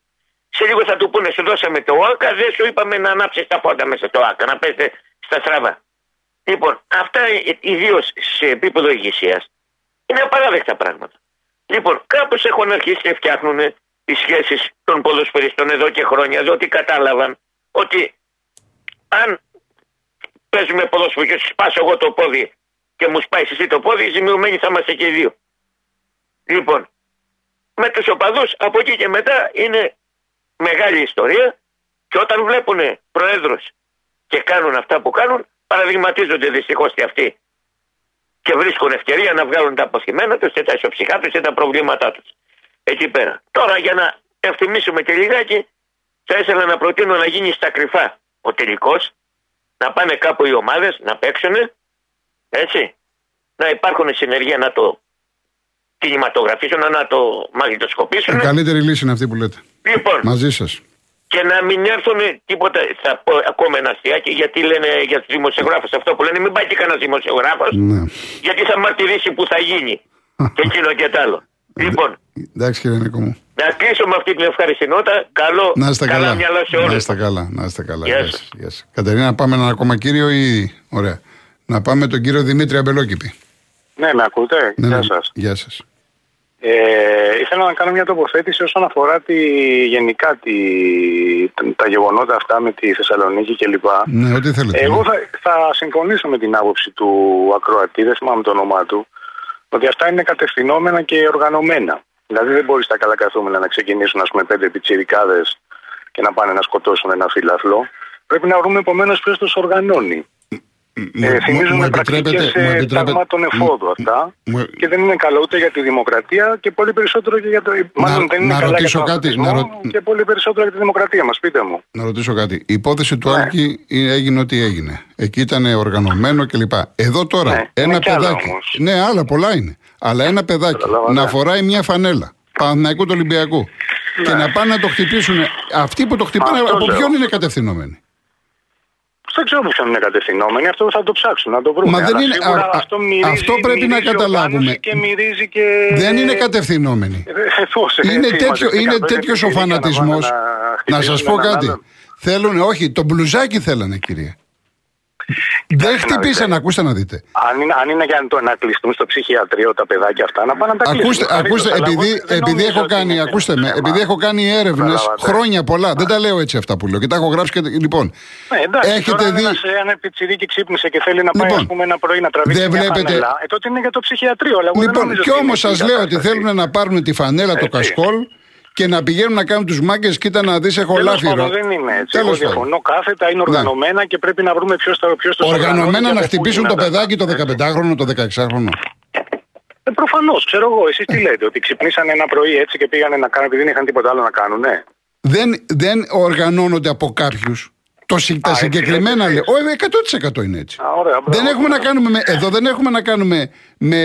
Σε 0.49 0.65
λίγο 0.65 0.85
θα 0.85 0.97
του 0.97 1.09
πούνε 1.09 1.29
σου 1.31 1.43
δώσαμε 1.43 1.81
το 1.81 1.93
ΟΑΚΑ, 1.95 2.33
δεν 2.33 2.51
σου 2.53 2.65
είπαμε 2.65 2.97
να 2.97 3.11
ανάψεις 3.11 3.47
τα 3.47 3.59
πόντα 3.59 3.85
μέσα 3.85 4.07
στο 4.07 4.19
ΟΑΚΑ, 4.19 4.45
να 4.45 4.57
πέστε 4.57 4.91
στα 5.19 5.39
στραβά. 5.39 5.83
Λοιπόν, 6.43 6.81
αυτά 6.87 7.21
ιδίως 7.59 8.11
σε 8.37 8.45
επίπεδο 8.45 8.89
ηγεσίας 8.89 9.51
Είναι 10.05 10.21
απαράδεκτα 10.21 10.75
πράγματα. 10.75 11.19
Λοιπόν, 11.65 12.01
κάπως 12.07 12.45
έχουν 12.45 12.71
αρχίσει 12.71 13.01
και 13.01 13.13
φτιάχνουν 13.13 13.75
τις 14.05 14.19
σχέσεις 14.19 14.69
των 14.83 15.01
ποδοσφαιριστών 15.01 15.69
εδώ 15.69 15.89
και 15.89 16.03
χρόνια, 16.03 16.43
διότι 16.43 16.67
κατάλαβαν 16.67 17.37
ότι 17.71 18.15
αν 19.07 19.39
παίζουμε 20.49 20.85
ποδόσφαιρο 20.85 21.25
και 21.25 21.37
σου 21.37 21.47
σπάσω 21.47 21.79
εγώ 21.83 21.97
το 21.97 22.11
πόδι 22.11 22.53
και 22.95 23.07
μου 23.07 23.21
σπάει 23.21 23.43
εσύ 23.49 23.67
το 23.67 23.79
πόδι, 23.79 24.09
ζημιωμένοι 24.09 24.57
θα 24.57 24.67
είμαστε 24.69 24.93
και 24.93 25.07
οι 25.07 25.11
δύο. 25.11 25.35
Λοιπόν, 26.43 26.89
με 27.75 27.89
τους 27.89 28.07
οπαδούς 28.07 28.55
από 28.57 28.79
εκεί 28.79 28.95
και 28.95 29.07
μετά 29.07 29.49
είναι 29.53 29.95
μεγάλη 30.57 31.01
ιστορία 31.01 31.57
και 32.07 32.19
όταν 32.19 32.45
βλέπουν 32.45 32.99
προέδρους 33.11 33.67
και 34.27 34.39
κάνουν 34.39 34.75
αυτά 34.75 35.01
που 35.01 35.09
κάνουν, 35.09 35.45
παραδειγματίζονται 35.67 36.49
δυστυχώς 36.49 36.93
και 36.93 37.03
αυτοί 37.03 37.37
και 38.41 38.53
βρίσκουν 38.53 38.91
ευκαιρία 38.91 39.33
να 39.33 39.45
βγάλουν 39.45 39.75
τα 39.75 39.83
αποθυμένα 39.83 40.37
τους 40.37 40.53
και 40.53 40.63
τα 40.63 40.73
ισοψυχά 40.73 41.19
τους 41.19 41.31
και 41.31 41.41
τα 41.41 41.53
προβλήματά 41.53 42.11
τους. 42.11 42.29
Εκεί 42.83 43.07
πέρα. 43.07 43.41
Τώρα 43.51 43.77
για 43.77 43.93
να 43.93 44.15
ευθυμίσουμε 44.39 45.01
και 45.01 45.13
λιγάκι, 45.13 45.67
θα 46.23 46.37
ήθελα 46.37 46.65
να 46.65 46.77
προτείνω 46.77 47.15
να 47.15 47.25
γίνει 47.25 47.51
στα 47.51 47.69
κρυφά 47.69 48.19
ο 48.41 48.53
τελικός, 48.53 49.11
να 49.77 49.93
πάνε 49.93 50.15
κάπου 50.15 50.45
οι 50.45 50.53
ομάδες 50.53 50.97
να 50.99 51.17
παίξουν, 51.17 51.71
έτσι, 52.49 52.95
να 53.55 53.69
υπάρχουν 53.69 54.15
συνεργεία 54.15 54.57
να 54.57 54.71
το 54.71 54.99
κινηματογραφήσουν, 56.05 56.79
να 56.97 57.01
το 57.13 57.19
μαγνητοσκοπήσουν. 57.59 58.31
Η 58.37 58.41
καλύτερη 58.49 58.79
λύση 58.87 59.01
είναι 59.03 59.13
αυτή 59.15 59.25
που 59.29 59.35
λέτε. 59.41 59.57
Λοιπόν, 59.93 60.19
Μαζί 60.23 60.49
σας 60.59 60.71
και 61.33 61.41
να 61.51 61.57
μην 61.67 61.79
έρθουν 61.95 62.19
τίποτα. 62.45 62.79
Θα 63.03 63.11
πω 63.25 63.33
ακόμα 63.53 63.75
ένα 63.81 63.89
αστιάκι 63.95 64.31
γιατί 64.41 64.59
λένε 64.71 64.87
για 65.11 65.17
τους 65.21 65.31
δημοσιογράφους 65.37 65.91
αυτό 65.99 66.09
που 66.15 66.23
λένε. 66.23 66.39
Μην 66.39 66.51
πάει 66.55 66.65
και 66.69 66.75
κανένας 66.75 66.99
δημοσιογράφος. 67.05 67.69
Ναι. 67.91 67.99
Γιατί 68.47 68.61
θα 68.69 68.75
μαρτυρήσει 68.79 69.29
που 69.35 69.43
θα 69.51 69.59
γίνει. 69.69 69.95
και 70.55 70.61
εκείνο 70.69 70.89
και 70.99 71.07
τ' 71.13 71.17
άλλο. 71.23 71.37
λοιπόν, 71.85 72.09
Εντάξει 72.55 72.81
κύριε 72.81 72.97
Νίκο 72.97 73.19
μου. 73.21 73.33
να 73.61 73.67
κλείσω 73.79 74.03
με 74.07 74.15
αυτή 74.17 74.31
την 74.35 74.45
ευχάριστη 74.45 74.87
νότα. 74.87 75.15
Καλό, 75.31 75.71
Να 75.75 75.87
είστε 75.89 76.05
καλά, 76.07 76.19
καλά. 76.19 76.35
μυαλά 76.35 76.61
σε 76.69 76.75
Να 76.77 76.83
όλους. 76.83 76.95
είστε 76.95 77.15
καλά. 77.15 77.43
Να 77.51 77.63
είστε 77.65 77.83
καλά. 77.83 78.05
Γεια 78.05 78.17
Γεια 78.19 78.25
σας. 78.31 78.39
σας, 78.39 78.49
γεια 78.59 78.69
σας. 78.69 78.85
Κατερίνα, 78.93 79.35
πάμε 79.35 79.55
έναν 79.55 79.67
ακόμα 79.69 79.97
κύριο 79.97 80.29
ή. 80.29 80.71
Ωραία. 80.89 81.19
Να 81.65 81.81
πάμε 81.81 82.07
τον 82.07 82.21
κύριο 82.21 82.41
Δημήτρη 82.43 82.77
Αμπελόκηπη. 82.77 83.33
Ναι, 83.95 84.13
με 84.13 84.23
ακούτε; 84.25 84.73
Ναι, 84.77 84.87
Γεια 84.87 84.97
ναι. 84.97 85.03
σας. 85.03 85.31
Γεια 85.33 85.55
σας. 85.55 85.81
Ε, 86.67 87.39
ήθελα 87.39 87.65
να 87.65 87.73
κάνω 87.73 87.91
μια 87.91 88.05
τοποθέτηση 88.05 88.63
όσον 88.63 88.83
αφορά 88.83 89.19
τη, 89.21 89.37
γενικά 89.85 90.35
τη, 90.35 90.55
τα 91.75 91.87
γεγονότα 91.87 92.35
αυτά 92.35 92.59
με 92.59 92.71
τη 92.71 92.93
Θεσσαλονίκη 92.93 93.55
κλπ. 93.55 93.85
Ναι, 94.05 94.35
ό,τι 94.35 94.53
θέλετε. 94.53 94.79
Εγώ 94.79 94.95
ναι. 94.95 95.03
θα, 95.03 95.13
θα 95.41 95.73
συμφωνήσω 95.73 96.27
με 96.27 96.37
την 96.37 96.55
άποψη 96.55 96.91
του 96.91 97.09
ακροατή, 97.55 98.03
δεν 98.03 98.15
θυμάμαι 98.15 98.43
το 98.43 98.51
όνομά 98.51 98.85
του, 98.85 99.07
ότι 99.69 99.87
αυτά 99.87 100.11
είναι 100.11 100.23
κατευθυνόμενα 100.23 101.01
και 101.01 101.27
οργανωμένα. 101.27 102.01
Δηλαδή 102.27 102.53
δεν 102.53 102.65
μπορείς 102.65 102.87
τα 102.87 102.97
καλά 102.97 103.15
καθούμενα 103.15 103.59
να 103.59 103.67
ξεκινήσουν 103.67 104.21
ας 104.21 104.29
πούμε, 104.29 104.43
πέντε 104.43 104.69
πιτσιρικάδες 104.69 105.57
και 106.11 106.21
να 106.21 106.33
πάνε 106.33 106.53
να 106.53 106.61
σκοτώσουν 106.61 107.11
ένα 107.11 107.27
φύλαθλο. 107.29 107.87
Πρέπει 108.27 108.47
να 108.47 108.59
βρούμε 108.59 108.79
επομένως 108.79 109.19
ποιος 109.19 109.37
τους 109.37 109.55
οργανώνει. 109.55 110.25
Μου- 110.97 111.23
Ε, 111.23 111.31
μου- 111.31 111.41
θυμίζουν 111.45 111.75
μου 111.81 111.89
πρακτικές 111.89 112.19
επιτρέπετε- 112.19 112.61
μου 112.61 112.69
ε, 112.69 112.75
επιτρέπετε- 112.75 113.05
ταγμάτων 113.05 113.43
εφόδου 113.43 113.87
αυτά 113.97 114.33
μου- 114.45 114.65
και 114.79 114.87
δεν 114.87 114.99
είναι 115.03 115.15
καλό 115.15 115.39
ούτε 115.43 115.57
για 115.57 115.71
τη 115.71 115.81
δημοκρατία 115.81 116.57
και 116.59 116.71
πολύ 116.71 116.93
περισσότερο 116.93 117.39
και 117.39 117.47
για 117.47 117.61
το. 117.61 117.71
Μάλλον 117.93 118.27
δεν 118.29 118.41
είναι 118.43 118.53
να 118.53 118.59
καλά 118.59 118.71
ρωτήσω 118.71 118.97
για 118.97 118.99
τον 118.99 119.15
κάτι, 119.15 119.27
αθλητισμό 119.27 119.45
να 119.45 119.61
ρω- 119.61 119.81
και 119.91 120.01
πολύ 120.01 120.23
περισσότερο 120.25 120.63
για 120.63 120.71
τη 120.71 120.77
δημοκρατία 120.77 121.23
μας. 121.23 121.39
Πείτε 121.39 121.63
μου. 121.63 121.81
Να 121.91 122.03
ρωτήσω 122.03 122.33
κάτι. 122.33 122.55
Η 122.55 122.73
υπόθεση 122.73 123.17
του 123.17 123.29
Ναι. 123.29 123.35
Άλκη 123.35 123.79
είναι- 123.87 124.11
έγινε 124.11 124.39
ό,τι 124.39 124.61
έγινε. 124.63 125.01
Εκεί 125.15 125.41
ήταν 125.41 125.65
οργανωμένο 125.65 126.45
κλπ. 126.45 126.71
Εδώ 126.95 127.27
τώρα 127.27 127.49
Ναι, 127.51 127.69
ένα 127.73 127.85
είναι 127.93 127.99
κι 127.99 128.09
άλλα 128.09 128.27
παιδάκι. 128.27 128.49
όμως. 128.49 128.75
Ναι, 128.79 129.01
άλλα 129.01 129.25
πολλά 129.25 129.55
είναι. 129.55 129.77
Αλλά 129.99 130.23
ένα 130.25 130.43
παιδάκι 130.43 130.77
Καταλάβα, 130.79 131.13
να 131.13 131.21
ναι. 131.23 131.27
φοράει 131.29 131.61
μια 131.61 131.81
φανέλα 131.81 132.33
Παναθηναϊκού 132.59 133.05
του 133.05 133.11
Ολυμπιακού 133.13 133.67
και 134.23 134.33
να 134.33 134.51
πάνε 134.51 134.73
να 134.73 134.79
το 134.79 134.87
χτυπήσουν. 134.87 135.35
Αυτοί 135.73 136.05
που 136.05 136.15
το 136.15 136.23
χτυπάνε, 136.25 136.59
Αυτό 136.59 136.75
από 136.75 136.85
λέω. 136.85 136.97
ποιον 136.97 137.13
είναι 137.13 137.25
κατευθυνόμενοι; 137.25 137.99
Δεν 139.35 139.45
ξέρω 139.45 139.61
ποιον 139.69 139.87
είναι 139.87 139.97
κατευθυνόμενοι, 139.97 140.67
αυτό 140.67 140.87
θα 140.91 141.03
το 141.03 141.11
ψάξουν 141.11 141.51
να 141.51 141.61
το 141.61 141.73
βρούμε. 141.73 141.91
Μα 141.91 141.97
δεν 142.05 142.15
Αλλά 142.15 142.23
είναι- 142.23 142.33
σίγουρα 142.41 142.61
α- 142.61 142.65
α- 142.65 142.69
αυτό, 142.73 142.99
μυρίζει, 142.99 143.29
αυτό 143.31 143.53
πρέπει 143.61 143.79
να 143.87 143.95
μυρίζει 143.95 144.11
καταλάβουμε. 144.11 144.57
οργάνωση 144.57 144.79
Και 144.79 144.95
μυρίζει 144.95 145.47
και... 145.47 145.63
Δεν 145.93 146.17
είναι 146.17 146.33
κατευθυνόμενοι. 146.33 147.23
Ε, 147.27 147.31
πώς, 147.73 147.97
Είναι 147.97 148.13
έτσι, 148.13 148.29
τέτοιο, 148.31 148.47
μαζευτήκαν 148.49 148.79
είναι 148.81 148.91
πέντε 148.91 149.05
τέτοιος 149.13 149.43
ο 149.43 149.47
πιτσιρίκια 149.47 149.75
να 149.75 149.81
φανατισμός. 149.81 150.29
πάνε 150.29 150.41
Να 150.71 150.77
χτυπήσουν 150.77 151.17
σας 151.17 151.23
πω 151.23 151.33
έναν 151.33 151.45
κάτι. 151.53 151.65
άλλον. 151.65 151.83
Θέλουν, 152.17 152.59
όχι, 152.61 152.91
το 152.91 153.03
μπλουζάκι 153.03 153.59
θέλανε 153.59 153.97
κύριε. 153.97 154.35
Δεν 155.27 155.37
Κοιτάξτε 155.67 156.07
να 156.07 156.13
χτυπήσαν, 156.13 156.45
δείτε. 156.45 156.55
ακούστε 156.59 156.81
να 156.81 156.93
δείτε. 156.93 157.15
Αν 157.49 157.61
είναι, 157.61 157.73
αν 157.81 157.89
είναι 157.89 158.05
για 158.05 158.25
το, 158.27 158.41
να 158.41 158.53
κλειστούν 158.61 158.93
στο 158.93 159.05
ψυχιατρίο 159.05 159.73
τα 159.73 159.85
παιδάκια 159.87 160.23
αυτά, 160.23 160.45
να 160.45 160.55
πάνε 160.55 160.73
να 160.73 160.77
τα 160.79 160.85
κλείσουν. 160.91 161.05
Ακούστε, 161.05 161.23
Ευχαρίστως, 161.23 161.61
ακούστε 161.61 161.69
αλλά 161.75 161.87
εγώ 161.91 162.01
επειδή, 162.01 162.13
δεν 162.25 162.37
επειδή 162.37 162.51
νομίζω 162.51 162.67
έχω 162.69 162.79
ότι 162.85 162.93
κάνει, 162.95 163.11
είναι 163.13 163.21
ακούστε 163.27 163.53
με, 163.55 163.61
θέμα. 163.67 163.77
επειδή 163.81 163.99
έχω 164.05 164.15
κάνει 164.25 164.43
έρευνες 164.61 164.99
Καταλάβατε. 165.01 165.21
χρόνια 165.31 165.63
πολλά, 165.63 165.89
δεν 165.99 166.07
τα 166.07 166.17
λέω 166.19 166.37
έτσι 166.39 166.55
αυτά 166.57 166.73
που 166.77 166.85
λέω 166.87 166.99
και 166.99 167.07
τα 167.07 167.15
έχω 167.15 167.27
γράψει 167.33 167.51
και. 167.55 167.59
Λοιπόν, 167.85 168.05
Ναι, 168.51 168.59
εντάξει, 168.67 168.89
έχετε 168.97 169.11
τώρα 169.11 169.23
αν 169.29 169.35
δει. 169.35 169.41
ένας, 169.45 169.63
ε, 169.63 169.69
αν 169.81 169.87
ένα 169.87 169.97
πιτσιρίκι 170.01 170.45
ξύπνησε 170.45 170.87
και 170.93 170.99
θέλει 171.05 171.21
να 171.23 171.31
πάει 171.31 171.41
Λοιπόν, 171.47 171.59
ας 171.59 171.65
πούμε, 171.69 171.83
ένα 171.83 171.97
πρωί 172.03 172.19
να 172.27 172.29
τραβήξει 172.29 172.61
δεν 172.61 172.71
μια 172.71 172.79
βλέπετε- 172.81 173.07
φανέλα, 173.07 173.31
ε, 173.43 173.45
τότε 173.53 173.69
είναι 173.69 173.79
για 173.79 173.89
το 173.89 173.99
ψυχιατρίο. 173.99 174.57
Αλλά 174.59 174.69
εγώ 174.73 174.79
δεν 174.79 174.87
Λοιπόν, 174.89 175.03
νομίζω 175.03 175.21
κι 175.21 175.29
ότι 175.29 175.39
όμως 175.39 175.63
είναι 175.63 175.71
σας 175.73 175.79
εκεί 175.81 175.89
η 175.89 175.93
λέω 175.93 176.01
ότι 176.05 176.09
κατάσταση. 176.15 176.37
θέλουν 176.39 176.55
να 176.55 176.69
πάρουν 176.69 177.03
τη 177.03 177.13
φανέλα, 177.13 177.53
το 177.53 177.65
Έτσι. 177.69 177.69
κασκόλ 177.77 178.15
και 178.75 178.87
να 178.87 179.03
πηγαίνουν 179.03 179.33
να 179.33 179.45
κάνουν 179.45 179.65
τους 179.65 179.81
μάγκες. 179.81 180.17
Κοίτα 180.17 180.41
να 180.43 180.59
δεις, 180.59 180.77
έχω 180.77 180.93
Τέλος 180.95 181.11
λάφυρο. 181.11 181.29
πάντων, 181.43 181.49
δεν 181.51 181.71
είναι 181.71 181.91
έτσι. 181.99 182.11
Τέλος 182.17 182.27
Εγώ 182.27 182.37
πάντων. 182.37 182.47
διαφωνώ 182.47 182.79
κάθετα, 182.81 183.31
είναι 183.31 183.41
οργανωμένα 183.41 184.05
και 184.05 184.17
πρέπει 184.17 184.43
να 184.43 184.53
βρούμε 184.55 184.75
ποιος 184.75 184.99
το 184.99 185.07
ποιος 185.17 185.35
τους 185.35 185.45
οργανώνει 185.47 185.69
Οργανωμένα 185.71 186.07
και 186.07 186.13
να 186.13 186.19
από 186.19 186.19
πού 186.19 186.33
χτυπήσουν 186.33 186.63
το 186.63 186.69
γίνεται 186.69 186.83
παιδάκι 186.91 187.15
το 187.15 187.23
αυτά. 187.23 187.73
15χρονο, 187.73 187.95
το 187.97 188.05
16χρονο. 188.15 188.69
Ε, 189.83 189.91
Προφανώς, 189.91 190.45
ξέρω 190.45 190.65
εγώ. 190.71 190.87
Εσείς 190.89 191.05
τι 191.05 191.17
λέτε, 191.21 191.45
ότι 191.45 191.59
ξυπνήσανε 191.59 192.11
ένα 192.11 192.25
πρωί 192.25 192.55
έτσι 192.55 192.77
και 192.77 192.87
πήγανε 192.87 193.17
να 193.17 193.27
κάνουν 193.27 193.47
επειδή 193.49 193.61
δεν 193.63 193.71
είχαν 193.71 193.85
τίποτα 193.85 194.09
άλλο 194.09 194.21
να 194.21 194.29
κάνουν, 194.39 194.59
ναι. 194.59 194.83
Δεν, 195.21 195.49
δεν 195.65 196.05
οργανώνονται 196.11 196.89
από 196.89 197.13
κάποιους. 197.13 197.69
Το, 198.05 198.17
συ- 198.17 198.41
τα 198.41 198.49
έτσι 198.49 198.63
συγκεκριμένα 198.63 199.27
λέτε 199.27 199.33
λέω. 199.33 199.43
εσείς. 199.57 200.13
Ο, 200.13 200.39
100% 200.39 200.43
είναι 200.43 200.59
έτσι. 200.59 200.77
Α, 200.81 200.85
ωραία, 200.99 201.21
μπράβο, 201.21 201.31
Δεν 201.37 201.45
έχουμε 201.45 201.67
να 201.67 201.79
μπράβο. 201.79 201.83
κάνουμε 201.83 202.09
με, 202.09 202.21
εδώ 202.25 202.49
δεν 202.49 202.65
έχουμε 202.65 202.89
να 202.89 203.01
κάνουμε 203.01 203.49
με 203.77 203.99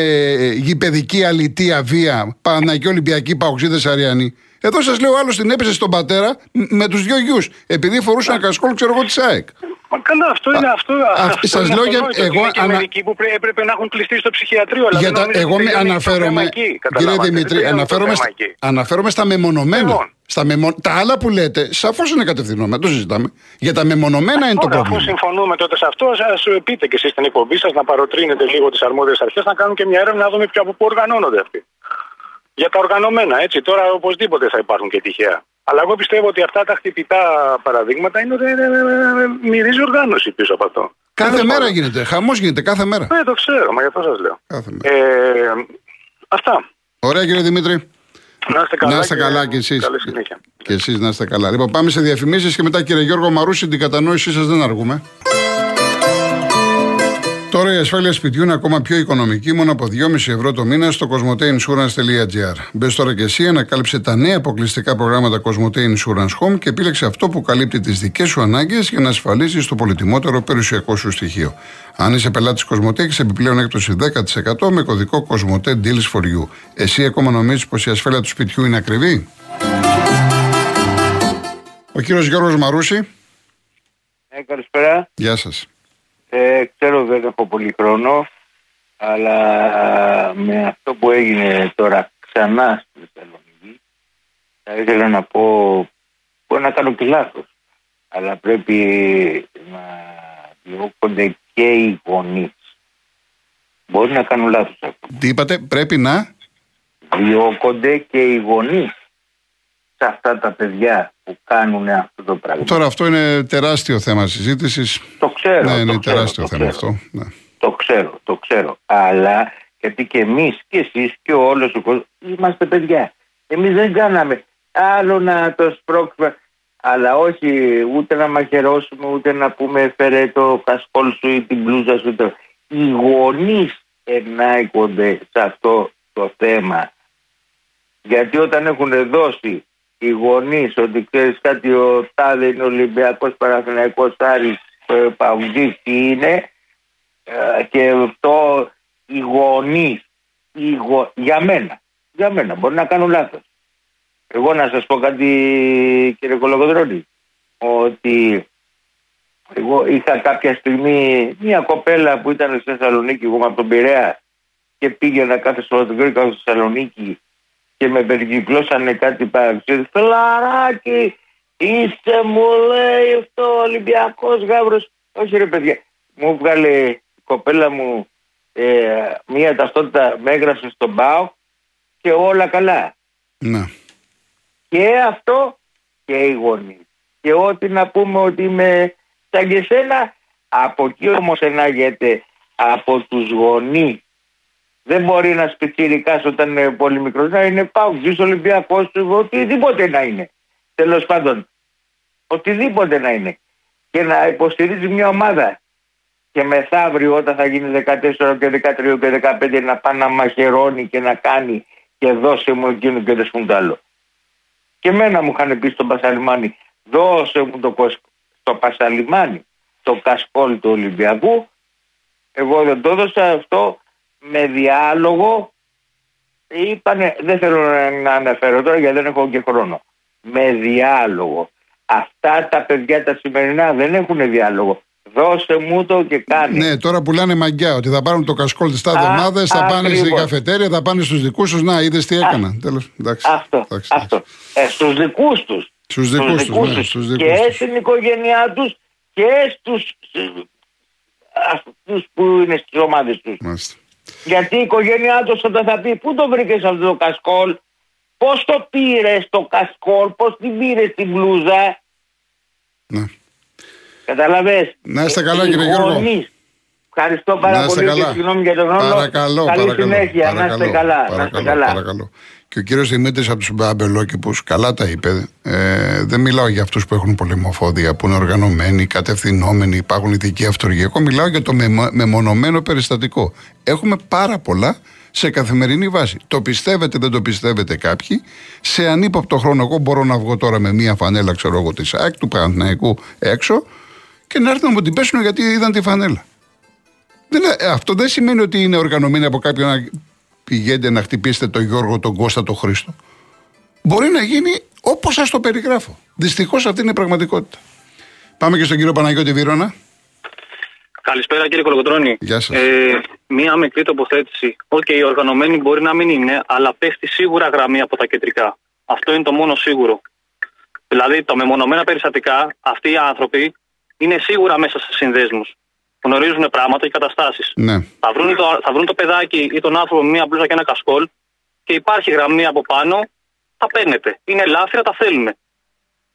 γηπαιδική 0.55 1.25
αλητία, 1.25 1.83
βία, 1.83 2.37
Παναγική 2.43 2.89
Ολυμπιακή, 2.89 3.37
Παοξίδες 3.37 3.87
Αριανή. 3.87 4.35
Εδώ 4.61 4.83
σας 4.83 5.01
λέω, 5.01 5.15
άλλο 5.17 5.31
την 5.31 5.51
έπεσε 5.51 5.73
στον 5.73 5.91
πατέρα 5.91 6.37
μ- 6.53 6.71
με 6.73 6.89
τους 6.89 7.03
δυο 7.03 7.19
γιους. 7.19 7.49
Επειδή 7.67 8.01
φορούσαν 8.01 8.41
κασκόλ, 8.41 8.75
ξέρω 8.75 8.93
εγώ, 8.95 9.05
της 9.05 9.19
ΑΕΚ. 9.19 9.49
Μα 9.93 9.99
καλά, 9.99 10.27
αυτό 10.31 10.51
είναι 10.57 10.67
αυτό. 10.75 10.93
αυτή 11.17 11.23
αυτό 11.29 11.47
σας 11.47 11.67
είναι 11.67 11.75
λέω 11.75 11.85
για- 11.85 11.99
αυτονόητο. 11.99 12.23
εγώ 12.23 12.41
Είναι 12.41 12.51
και 12.51 12.61
ανα- 12.61 12.73
μερικοί 12.75 13.03
που 13.03 13.15
πρέ- 13.15 13.35
έπρεπε 13.35 13.65
να 13.65 13.73
έχουν 13.73 13.89
κλειστεί 13.89 14.17
στο 14.19 14.31
ψυχιατρίο. 14.31 14.87
Αλλά 14.87 14.99
Για 14.99 15.09
δεν 15.09 15.15
τα, 15.15 15.21
νομίζω 15.21 15.41
εγώ 15.41 15.55
ότι 15.55 15.65
με 15.65 15.71
τελειώνει 15.71 15.93
το 15.95 16.01
θέμα 16.01 16.15
αναφέρομαι, 16.17 16.43
εκεί, 16.43 16.61
κύριε 16.61 16.79
καταλάβατε. 16.79 17.29
Δημήτρη, 17.29 17.43
Δεν 17.43 17.49
τελειώνει 17.57 17.71
το 17.71 17.77
αναφέρομαι, 17.81 18.05
θέμα 18.15 18.17
στα, 18.17 18.27
εκεί. 18.39 18.55
αναφέρομαι 18.71 19.11
στα 19.11 19.25
μεμονωμένα. 19.25 19.89
Λοιπόν. 19.89 20.13
Στα 20.27 20.45
μεμο, 20.45 20.73
τα 20.87 20.93
άλλα 21.01 21.19
που 21.19 21.29
λέτε, 21.31 21.69
σαφώς 21.73 22.11
είναι 22.11 22.25
κατευθυνόμενα, 22.25 22.79
το 22.79 22.89
συζητάμε. 22.89 23.33
Για 23.59 23.75
τα 23.75 23.85
μεμονωμένα 23.85 24.45
είναι 24.47 24.55
το 24.55 24.67
Ωραία, 24.67 24.81
αφού 24.81 24.89
πρόβλημα. 24.91 25.01
συμφωνούμε 25.19 25.57
τότε 25.57 25.77
σε 25.77 25.87
αυτό, 25.89 26.07
ας 26.35 26.43
πείτε 26.65 26.87
και 26.87 26.97
εσείς 26.97 27.11
στην 27.11 27.25
εκπομπή 27.25 27.57
σας 27.59 27.73
να 27.73 27.85
παροτρύνετε 27.85 28.45
λίγο 28.55 28.69
τις 28.69 28.83
αρμόδιες 28.83 29.21
αρχές 29.21 29.45
να 29.45 29.55
κάνουν 29.55 29.75
και 29.75 29.87
μια 29.87 30.01
έρευνα 30.01 30.23
να 30.25 30.31
δούμε 30.31 30.47
ποιο 30.53 30.63
από 30.63 30.73
πού 30.73 30.85
οργανώνονται 30.91 31.41
αυτοί. 31.41 31.65
Για 32.61 32.69
τα 32.69 32.79
οργανωμένα, 32.85 33.37
έτσι. 33.47 33.59
Τώρα 33.69 33.83
οπωσδήποτε 33.99 34.47
θα 34.53 34.59
υπάρχουν 34.65 34.89
και 34.89 35.01
τυχαία. 35.01 35.37
Αλλά 35.65 35.81
εγώ 35.85 35.95
πιστεύω 35.95 36.27
ότι 36.27 36.43
αυτά 36.43 36.65
τα 36.65 36.75
χτυπητά 36.75 37.23
παραδείγματα 37.63 38.21
είναι 38.21 38.35
ότι 38.35 38.45
ε, 38.45 38.49
ε, 38.49 38.55
ε, 38.55 39.49
μυρίζει 39.51 39.83
οργάνωση 39.83 40.31
πίσω 40.31 40.55
από 40.55 40.65
αυτό. 40.65 40.83
Κάθε 41.15 41.31
Τέλος 41.31 41.47
μέρα 41.47 41.59
πάντων. 41.59 41.75
γίνεται. 41.75 42.05
Χαμός 42.05 42.39
γίνεται 42.39 42.63
κάθε 42.63 42.85
μέρα. 42.85 43.07
Ναι, 43.13 43.23
το 43.23 43.33
ξέρω, 43.33 43.73
μα 43.73 43.81
γι' 43.81 43.87
αυτό 43.87 44.03
σας 44.03 44.19
λέω. 44.21 44.41
Κάθε 44.47 44.71
μέρα. 44.71 44.95
Ε, 44.97 45.67
αυτά. 46.29 46.55
Ωραία, 46.99 47.25
κύριε 47.25 47.43
Δημήτρη. 47.43 47.91
Να 48.55 48.61
είστε 48.63 48.77
καλά. 48.77 48.95
Να 48.95 49.01
είστε 49.01 49.17
καλά 49.17 49.47
κι 49.47 49.57
εσείς. 49.57 49.83
Καλή 49.85 50.01
συνέχεια. 50.01 50.41
Και 50.57 50.73
εσείς 50.73 50.99
να 50.99 51.09
είστε 51.09 51.25
καλά. 51.25 51.51
Λοιπόν, 51.51 51.71
πάμε 51.71 51.91
σε 51.91 52.01
διαφημίσεις 52.01 52.57
και 52.57 52.63
μετά, 52.63 52.83
κύριε 52.83 53.03
Γιώργο 53.03 53.31
Μαρούση, 53.31 53.69
την 53.69 53.79
κατανόησή 53.79 54.33
σας 54.33 54.47
δεν 54.47 54.63
αργούμε. 54.63 55.03
Τώρα 57.51 57.73
η 57.75 57.77
ασφάλεια 57.77 58.13
σπιτιού 58.13 58.43
είναι 58.43 58.53
ακόμα 58.53 58.81
πιο 58.81 58.97
οικονομική, 58.97 59.53
μόνο 59.53 59.73
από 59.73 59.87
2,5 59.87 60.15
ευρώ 60.15 60.53
το 60.53 60.65
μήνα 60.65 60.91
στο 60.91 61.09
cosmoteinsurance.gr. 61.11 62.55
Μπες 62.73 62.95
τώρα 62.95 63.15
και 63.15 63.23
εσύ, 63.23 63.47
ανακάλυψε 63.47 64.01
τα 64.01 64.17
νέα 64.17 64.37
αποκλειστικά 64.37 64.97
προγράμματα 64.97 65.41
Cosmote 65.45 65.77
Insurance 65.77 66.29
Home 66.41 66.59
και 66.59 66.69
επίλεξε 66.69 67.07
αυτό 67.07 67.29
που 67.29 67.41
καλύπτει 67.43 67.81
τις 67.81 67.99
δικές 67.99 68.29
σου 68.29 68.41
ανάγκες 68.41 68.89
για 68.91 69.01
να 69.01 69.09
ασφαλίσεις 69.09 69.67
το 69.67 69.75
πολυτιμότερο 69.75 70.43
περιουσιακό 70.43 70.97
σου 70.97 71.11
στοιχείο. 71.11 71.55
Αν 71.97 72.15
είσαι 72.15 72.31
πελάτης 72.31 72.67
Cosmote, 72.71 72.99
έχεις 72.99 73.19
επιπλέον 73.19 73.59
έκπτωση 73.59 73.95
10% 73.99 74.71
με 74.71 74.83
κωδικό 74.83 75.27
Cosmote 75.31 75.69
Deals 75.85 76.11
for 76.13 76.21
You. 76.23 76.49
Εσύ 76.75 77.05
ακόμα 77.05 77.31
νομίζεις 77.31 77.67
πως 77.67 77.87
η 77.87 77.91
ασφάλεια 77.91 78.21
του 78.21 78.29
σπιτιού 78.29 78.65
είναι 78.65 78.77
ακριβή; 78.77 79.29
Ο 81.93 82.01
κύριος 82.01 82.27
Γιώργος 82.27 82.57
Μαρούση, 82.57 83.09
Ε, 84.29 84.43
καλησπέρα. 84.43 85.11
γεια 85.15 85.37
σας. 85.37 85.67
Ε, 86.33 86.65
ξέρω 86.79 87.05
δεν 87.05 87.25
έχω 87.25 87.47
πολύ 87.47 87.75
χρόνο, 87.79 88.27
αλλά 88.97 90.35
με 90.35 90.67
αυτό 90.67 90.95
που 90.95 91.11
έγινε 91.11 91.73
τώρα 91.75 92.11
ξανά 92.21 92.85
στη 92.89 93.11
Θεσσαλονίκη, 93.13 93.81
θα 94.63 94.75
ήθελα 94.75 95.09
να 95.09 95.23
πω, 95.23 95.41
μπορεί 96.49 96.63
να 96.63 96.71
κάνω 96.71 96.93
και 96.93 97.05
λάθος, 97.05 97.45
αλλά 98.09 98.37
πρέπει 98.37 99.49
να 99.71 99.81
διώκονται 100.63 101.37
και 101.55 101.73
οι 101.73 102.01
γονείς. 102.05 102.53
Μπορεί 103.87 104.13
να 104.13 104.23
κάνουν 104.23 104.51
λάθος 104.51 104.79
Τι 105.19 105.29
είπατε, 105.29 105.59
πρέπει 105.59 105.97
να; 105.97 106.35
Διώκονται 107.17 107.99
και 107.99 108.33
οι 108.33 108.37
γονείς 108.37 109.00
σε 110.01 110.07
αυτά 110.09 110.39
τα 110.39 110.51
παιδιά 110.51 111.13
που 111.25 111.37
κάνουν 111.45 111.89
αυτό 111.89 112.23
το 112.23 112.37
πράγμα. 112.37 112.65
Τώρα 112.65 112.87
αυτό 112.87 113.07
είναι 113.07 113.43
τεράστιο 113.43 114.01
θέμα 114.01 114.27
συζήτησης. 114.27 115.01
Το 115.19 115.29
ξέρω. 115.29 115.63
Ναι, 115.63 115.73
είναι 115.73 115.93
το 115.93 115.99
ξέρω, 115.99 116.17
τεράστιο 116.17 116.43
το 116.43 116.49
θέμα 116.49 116.71
ξέρω. 116.71 116.89
αυτό. 116.89 117.19
Ναι. 117.19 117.25
Το 117.59 117.71
ξέρω, 117.71 118.21
το 118.23 118.37
ξέρω. 118.37 118.79
Αλλά 118.87 119.53
γιατί 119.81 120.07
και 120.07 120.19
εμείς 120.19 120.61
και 120.69 120.79
εσείς 120.79 121.15
και 121.23 121.33
όλος 121.33 121.75
ο 121.75 121.81
κόσμος 121.81 122.05
είμαστε 122.19 122.67
παιδιά. 122.67 123.13
Εμείς 123.47 123.75
δεν 123.75 123.93
κάναμε 123.93 124.45
άλλο 124.73 125.21
να 125.21 125.55
το 125.55 125.77
σπρώξουμε, 125.81 126.37
αλλά 126.77 127.19
όχι 127.19 127.83
ούτε 127.95 128.15
να 128.15 128.29
μαχαιρώσουμε, 128.29 129.07
ούτε 129.07 129.33
να 129.33 129.51
πούμε 129.51 129.95
φέρε 129.97 130.29
το 130.29 130.63
κασκόλ 130.65 131.13
σου 131.13 131.29
ή 131.29 131.43
την 131.43 131.63
μπλούζα 131.63 131.99
σου. 131.99 132.15
Το... 132.15 132.33
Οι 132.69 132.91
γονείς 132.91 133.81
ενάικονται 134.05 135.19
σε 135.33 135.41
αυτό 135.43 135.91
το 136.13 136.33
θέμα. 136.37 136.93
Γιατί 138.03 138.39
όταν 138.39 138.67
έχουν 138.67 139.11
δώσει 139.11 139.65
οι 140.03 140.11
γονείς 140.11 140.77
ότι 140.77 141.07
ξέρεις 141.11 141.39
κάτι, 141.41 141.73
ο 141.73 142.09
Τάδε 142.15 142.47
είναι 142.47 142.63
Ολυμπιακός 142.63 143.35
Παναθηναϊκός 143.37 144.15
Άρης 144.19 144.59
ε, 144.87 144.95
Παουτζής, 145.17 145.81
τι 145.83 146.09
είναι, 146.09 146.51
ε, 147.25 147.63
και 147.71 147.91
αυτό 147.91 148.71
οι 149.07 149.19
γονείς, 149.19 150.05
οι 150.53 150.75
γο... 150.75 151.13
για 151.15 151.41
μένα, 151.41 151.81
για 152.13 152.31
μένα, 152.31 152.55
μπορεί 152.55 152.75
να 152.75 152.85
κάνω 152.85 153.07
λάθος. 153.07 153.41
Εγώ 154.27 154.55
να 154.55 154.69
σας 154.69 154.87
πω 154.87 154.99
κάτι 154.99 155.27
κύριε 156.21 156.37
Κολογοδρόνη, 156.37 157.07
ότι 157.59 158.47
εγώ 159.55 159.87
είχα 159.87 160.19
κάποια 160.19 160.55
στιγμή 160.55 161.31
μια 161.41 161.61
κοπέλα 161.61 162.21
που 162.21 162.31
ήταν 162.31 162.61
στη 162.61 162.71
Θεσσαλονίκη, 162.77 163.25
εγώ 163.25 163.37
είμαι 163.37 163.47
από 163.47 163.57
τον 163.57 163.69
Πειραιά 163.69 164.21
και 164.79 164.91
πήγαινα 164.91 165.37
κάθε 165.37 165.63
Σαββατοκύριακο 165.63 166.33
στη 166.33 166.43
Θεσσαλονίκη 166.45 167.21
και 167.81 167.89
με 167.89 168.03
περικυκλώσανε 168.03 168.93
κάτι 168.93 169.27
παραξίδι. 169.27 169.89
Φιλαράκι, 169.93 171.17
είστε 171.57 172.23
μου 172.25 172.43
λέει 172.69 173.15
αυτό 173.21 173.43
ο 173.43 173.61
Ολυμπιακός 173.61 174.45
Γάβρος. 174.45 174.91
Όχι 175.13 175.37
ρε 175.37 175.47
παιδιά, 175.47 175.79
μου 176.15 176.37
βγάλε 176.37 176.69
η 176.69 177.03
κοπέλα 177.25 177.71
μου 177.71 178.07
ε, 178.53 179.11
μία 179.27 179.57
ταυτότητα, 179.57 180.17
με 180.23 180.31
έγραψε 180.31 180.71
στον 180.71 180.95
ΠΑΟ 180.95 181.29
και 182.01 182.13
όλα 182.13 182.47
καλά. 182.47 182.95
ναι. 183.39 183.65
Και 184.69 184.89
αυτό 185.09 185.59
και 186.05 186.25
οι 186.25 186.33
γονείς. 186.33 186.87
Και 187.21 187.33
ό,τι 187.33 187.69
να 187.69 187.89
πούμε 187.89 188.19
ότι 188.19 188.43
είμαι 188.43 188.95
σαν 189.31 189.49
και 189.49 189.63
σένα, 189.63 190.15
από 190.49 190.85
εκεί 190.85 191.09
όμως 191.09 191.41
ενάγεται 191.41 192.23
από 192.55 193.01
τους 193.01 193.31
γονείς. 193.31 194.03
Δεν 194.83 195.05
μπορεί 195.05 195.31
ένας 195.31 195.57
πιτσιρικάς 195.57 196.25
όταν 196.25 196.49
είναι 196.51 196.71
πολύ 196.71 197.01
μικρός 197.01 197.31
να 197.31 197.45
είναι 197.45 197.65
πάω, 197.65 197.95
ζει 198.03 198.23
Ολυμπιακός, 198.23 198.91
οτιδήποτε 198.95 199.89
να 199.89 200.03
είναι. 200.03 200.31
Τέλος 200.75 201.07
πάντων, 201.07 201.49
οτιδήποτε 202.27 202.99
να 202.99 203.11
είναι. 203.13 203.39
Και 203.91 204.03
να 204.03 204.27
υποστηρίζει 204.27 204.89
μια 204.89 205.09
ομάδα. 205.09 205.61
Και 206.33 206.45
μεθαύριο 206.45 207.15
όταν 207.15 207.37
θα 207.37 207.47
γίνει 207.47 207.83
14 207.87 208.37
και 208.39 208.49
13 208.49 208.99
και 209.01 209.11
15 209.41 209.61
να 209.63 209.77
πάει 209.77 209.97
να 209.97 210.09
μαχαιρώνει 210.09 210.87
και 210.89 211.01
να 211.01 211.15
κάνει 211.15 211.67
και 211.99 212.13
δώσε 212.13 212.53
μου 212.53 212.67
εκείνο 212.67 213.01
και 213.01 213.15
δεν 213.15 213.25
σου 213.25 213.45
το 213.47 213.55
άλλο. 213.55 213.79
Και 214.79 214.89
εμένα 214.89 215.23
μου 215.23 215.35
είχαν 215.39 215.59
πει 215.59 215.69
στον 215.69 215.89
Πασαλιμάνι, 215.89 216.57
δώσε 216.85 217.43
μου 217.43 217.59
το, 217.59 217.71
κοσ- 217.73 218.01
στο 218.41 218.55
Πασαλιμάνι 218.55 219.45
το 219.83 220.01
κασκόλ 220.03 220.59
του 220.59 220.71
Ολυμπιακού. 220.71 221.49
Εγώ 222.33 222.63
δεν 222.65 222.81
το 222.81 222.91
έδωσα 222.91 223.31
αυτό 223.31 223.81
με 224.21 224.47
διάλογο. 224.47 225.53
Είπανε, 226.49 227.17
δεν 227.21 227.39
θέλω 227.39 227.61
να- 227.69 227.91
να 227.91 228.13
αναφέρω 228.15 228.63
τώρα 228.63 228.79
γιατί 228.79 228.95
δεν 228.95 229.07
έχω 229.07 229.29
και 229.29 229.43
χρόνο. 229.49 229.81
Με 230.21 230.53
διάλογο. 230.53 231.51
Αυτά 231.87 232.49
τα 232.51 232.63
παιδιά 232.63 233.05
τα 233.05 233.19
σημερινά 233.23 233.73
δεν 233.73 233.95
έχουν 233.95 234.31
διάλογο. 234.31 234.83
Δώσε 235.15 235.57
μου 235.59 235.85
το 235.87 236.03
και 236.03 236.19
κάνε. 236.19 236.59
Ναι, 236.59 236.77
τώρα 236.77 237.03
πουλάνε 237.03 237.35
μαγκιά 237.35 237.75
ότι 237.75 237.89
θα 237.89 238.03
πάρουν 238.03 238.25
το 238.25 238.33
κασκόλ 238.35 238.71
της 238.71 238.83
τάδε 238.83 238.99
Α, 238.99 239.13
ομάδε, 239.13 239.47
θα 239.47 239.65
πάνε 239.67 239.89
στην 239.89 239.99
ακριβώς. 240.01 240.21
καφετέρια, 240.21 240.69
θα 240.69 240.83
πάνε 240.83 241.03
στους 241.03 241.23
δικούς 241.23 241.51
τους. 241.51 241.63
Να, 241.63 241.81
είδες 241.81 242.07
τι 242.07 242.17
έκανα. 242.17 242.57
Τέλος, 242.63 242.91
εντάξει, 243.01 243.27
Αυτό, 243.31 243.57
εντάξει, 243.57 243.91
αυτό. 243.95 244.23
Ε, 244.55 244.67
στους 244.69 244.95
δικούς 244.95 245.45
τους. 245.45 245.71
Στους 245.87 246.11
δικούς 246.11 246.45
τους, 246.45 246.49
ναι, 246.69 246.75
τους. 246.75 246.87
στους 246.89 247.07
δικούς 247.09 247.27
και 247.39 247.45
τους. 247.47 247.55
στην 247.55 247.75
οικογένειά 247.75 248.53
τους 248.55 248.77
και 249.13 249.27
στους 249.59 249.97
αυτούς 251.53 252.07
που 252.15 252.23
είναι 252.25 252.57
στις 252.67 252.81
ομάδες 252.81 253.21
τους. 253.21 253.37
Μάλιστα. 253.41 253.75
Γιατί 254.25 254.57
η 254.57 254.61
οικογένειά 254.61 255.23
τους 255.27 255.41
όταν 255.45 255.65
θα 255.65 255.79
πει 255.81 255.97
πού 255.97 256.15
το 256.15 256.29
βρήκες 256.29 256.65
αυτό 256.65 256.87
το 256.87 256.95
κασκόλ, 256.97 257.57
πώς 258.17 258.45
το 258.47 258.67
πήρες 258.71 259.27
το 259.31 259.47
κασκόλ, 259.51 260.09
πώς 260.11 260.37
την 260.41 260.59
πήρες 260.59 260.95
την 260.95 261.11
μπλούζα; 261.11 261.81
Ναι. 262.87 263.05
Καταλαβες; 264.05 264.75
Να 264.83 265.03
είστε 265.05 265.23
καλά, 265.23 265.45
Οι 265.45 265.49
κύριε 265.51 265.65
Γιώργο. 265.65 265.93
γονείς. 265.93 266.31
Ευχαριστώ 266.97 267.35
Να 267.35 267.41
πάρα 267.41 267.65
είστε 267.65 267.75
πολύ 267.75 267.95
και 267.95 268.01
καλά. 268.01 268.13
συγγνώμη 268.13 268.43
για 268.43 268.55
τον 268.55 268.69
χρόνο. 268.69 268.95
Παρακαλώ, 268.95 269.45
Καλή 269.45 269.63
παρακαλώ. 269.65 269.83
συνέχεια. 269.83 270.33
Να 270.33 270.45
είστε 270.47 270.57
παρακαλώ, 270.57 270.73
καλά. 270.73 270.97
Να 270.97 271.03
είστε 271.05 271.17
παρακαλώ, 271.17 271.45
καλά. 271.45 271.67
παρακαλώ. 271.67 272.11
Και 272.53 272.59
ο 272.59 272.63
κύριος 272.63 272.89
Δημήτρης 272.89 273.29
από 273.29 273.39
τους 273.39 273.53
Αμπελόκηπου, 273.59 274.33
καλά 274.45 274.75
τα 274.75 274.85
είπε. 274.85 275.29
Ε, 275.43 276.05
δεν 276.05 276.21
μιλάω 276.21 276.49
για 276.49 276.63
αυτούς 276.63 276.87
που 276.87 276.95
έχουν 276.95 277.15
πολεμοφόδια, 277.15 277.95
που 277.95 278.07
είναι 278.07 278.17
οργανωμένοι, 278.17 278.87
κατευθυνόμενοι, 278.87 279.77
υπάρχουν 279.77 280.13
ειδικοί 280.13 280.47
αυτοργοί. 280.47 280.83
Εγώ 280.83 281.01
μιλάω 281.01 281.27
για 281.27 281.43
το 281.43 281.53
μεμο- 281.53 281.89
μεμονωμένο 281.93 282.63
περιστατικό. 282.63 283.33
Έχουμε 283.65 283.97
πάρα 284.09 284.39
πολλά 284.39 284.77
σε 285.11 285.31
καθημερινή 285.31 285.89
βάση. 285.89 286.17
Το 286.27 286.43
πιστεύετε, 286.43 286.99
δεν 287.01 287.11
το 287.11 287.23
πιστεύετε 287.23 287.77
κάποιοι. 287.77 288.23
Σε 288.61 288.87
ανύποπτο 288.89 289.39
χρόνο, 289.39 289.63
εγώ 289.63 289.79
μπορώ 289.79 290.05
να 290.05 290.19
βγω 290.19 290.37
τώρα 290.37 290.59
με 290.59 290.73
μία 290.73 290.95
φανέλα, 290.95 291.35
ξέρω 291.35 291.59
εγώ, 291.59 291.73
της 291.73 291.95
ΑΕΚ, 291.95 292.17
του 292.19 292.29
Παναθηναϊκού 292.29 292.99
έξω 293.19 293.63
και 294.27 294.39
να 294.39 294.51
έρθουν 294.51 294.69
να 294.69 294.75
μου 294.75 294.83
την 294.83 294.93
πέσουν 294.93 295.21
γιατί 295.21 295.43
είδαν 295.43 295.73
τη 295.73 295.81
φανέλα. 295.83 296.25
Δεν, 297.29 297.43
ε, 297.59 297.67
αυτό 297.67 297.95
δεν 297.95 298.09
σημαίνει 298.09 298.41
ότι 298.41 298.63
είναι 298.63 298.77
οργανωμένοι 298.77 299.25
από 299.25 299.39
κάποιον 299.39 299.69
να 299.69 299.89
πηγαίνετε 300.51 300.91
να 300.91 301.03
χτυπήσετε 301.03 301.49
τον 301.49 301.63
Γιώργο, 301.63 301.99
τον 301.99 302.17
Κώστα, 302.17 302.43
τον 302.43 302.57
Χρήστο. 302.57 302.95
Μπορεί 303.83 304.09
να 304.09 304.23
γίνει 304.23 304.51
όπως 304.83 305.15
σας 305.15 305.31
το 305.31 305.41
περιγράφω. 305.41 305.99
Δυστυχώς 306.15 306.67
αυτή 306.67 306.81
είναι 306.81 306.91
η 306.91 306.93
πραγματικότητα. 306.93 307.59
Πάμε 308.39 308.59
και 308.59 308.65
στον 308.65 308.77
κύριο 308.77 308.93
Παναγιώτη 308.93 309.33
Βύρονα. 309.33 309.75
Καλησπέρα 311.03 311.49
κύριε 311.49 311.63
Κολοκοτρώνη. 311.63 312.17
Γεια 312.21 312.41
σας. 312.41 312.57
Ε, 312.57 313.01
μία 313.27 313.57
μικρή 313.57 313.83
τοποθέτηση. 313.83 314.57
Οκ, 314.69 314.89
οι 314.89 315.05
οργανωμένοι 315.05 315.57
μπορεί 315.57 315.83
να 315.83 315.95
μην 315.95 316.09
είναι, 316.09 316.43
αλλά 316.47 316.75
πέφτει 316.75 317.07
σίγουρα 317.07 317.49
γραμμή 317.49 317.81
από 317.81 317.97
τα 317.97 318.07
κεντρικά. 318.07 318.59
Αυτό 318.85 319.13
είναι 319.15 319.23
το 319.23 319.33
μόνο 319.33 319.55
σίγουρο. 319.55 320.01
Δηλαδή, 320.89 321.23
τα 321.23 321.37
μεμονωμένα 321.37 321.85
περιστατικά, 321.85 322.57
αυτοί 322.61 322.91
οι 322.91 322.97
άνθρωποι 322.97 323.55
είναι 323.97 324.17
σίγουρα 324.21 324.59
μέσα 324.59 324.79
σε 324.79 324.89
συνδέσμους. 324.91 325.55
Γνωρίζουν 326.05 326.49
πράγματα 326.51 326.85
και 326.87 326.91
καταστάσεις. 326.99 327.53
Ναι. 327.55 327.77
Θα 328.01 328.13
βρουν, 328.15 328.37
το, 328.37 328.59
θα 328.63 328.73
βρουν 328.73 328.87
το 328.87 328.95
παιδάκι 328.95 329.51
ή 329.53 329.61
τον 329.61 329.77
άνθρωπο 329.77 330.03
με 330.03 330.11
μία 330.11 330.27
μπλούζα 330.27 330.47
και 330.47 330.53
ένα 330.53 330.65
κασκόλ 330.65 331.09
και 331.65 331.73
υπάρχει 331.75 332.11
γραμμή 332.11 332.47
από 332.47 332.61
πάνω, 332.63 332.97
θα 333.57 333.67
παίρνετε. 333.67 334.21
Είναι 334.25 334.43
ελάφρυα, 334.43 334.83
τα 334.83 334.95
θέλουμε. 334.99 335.37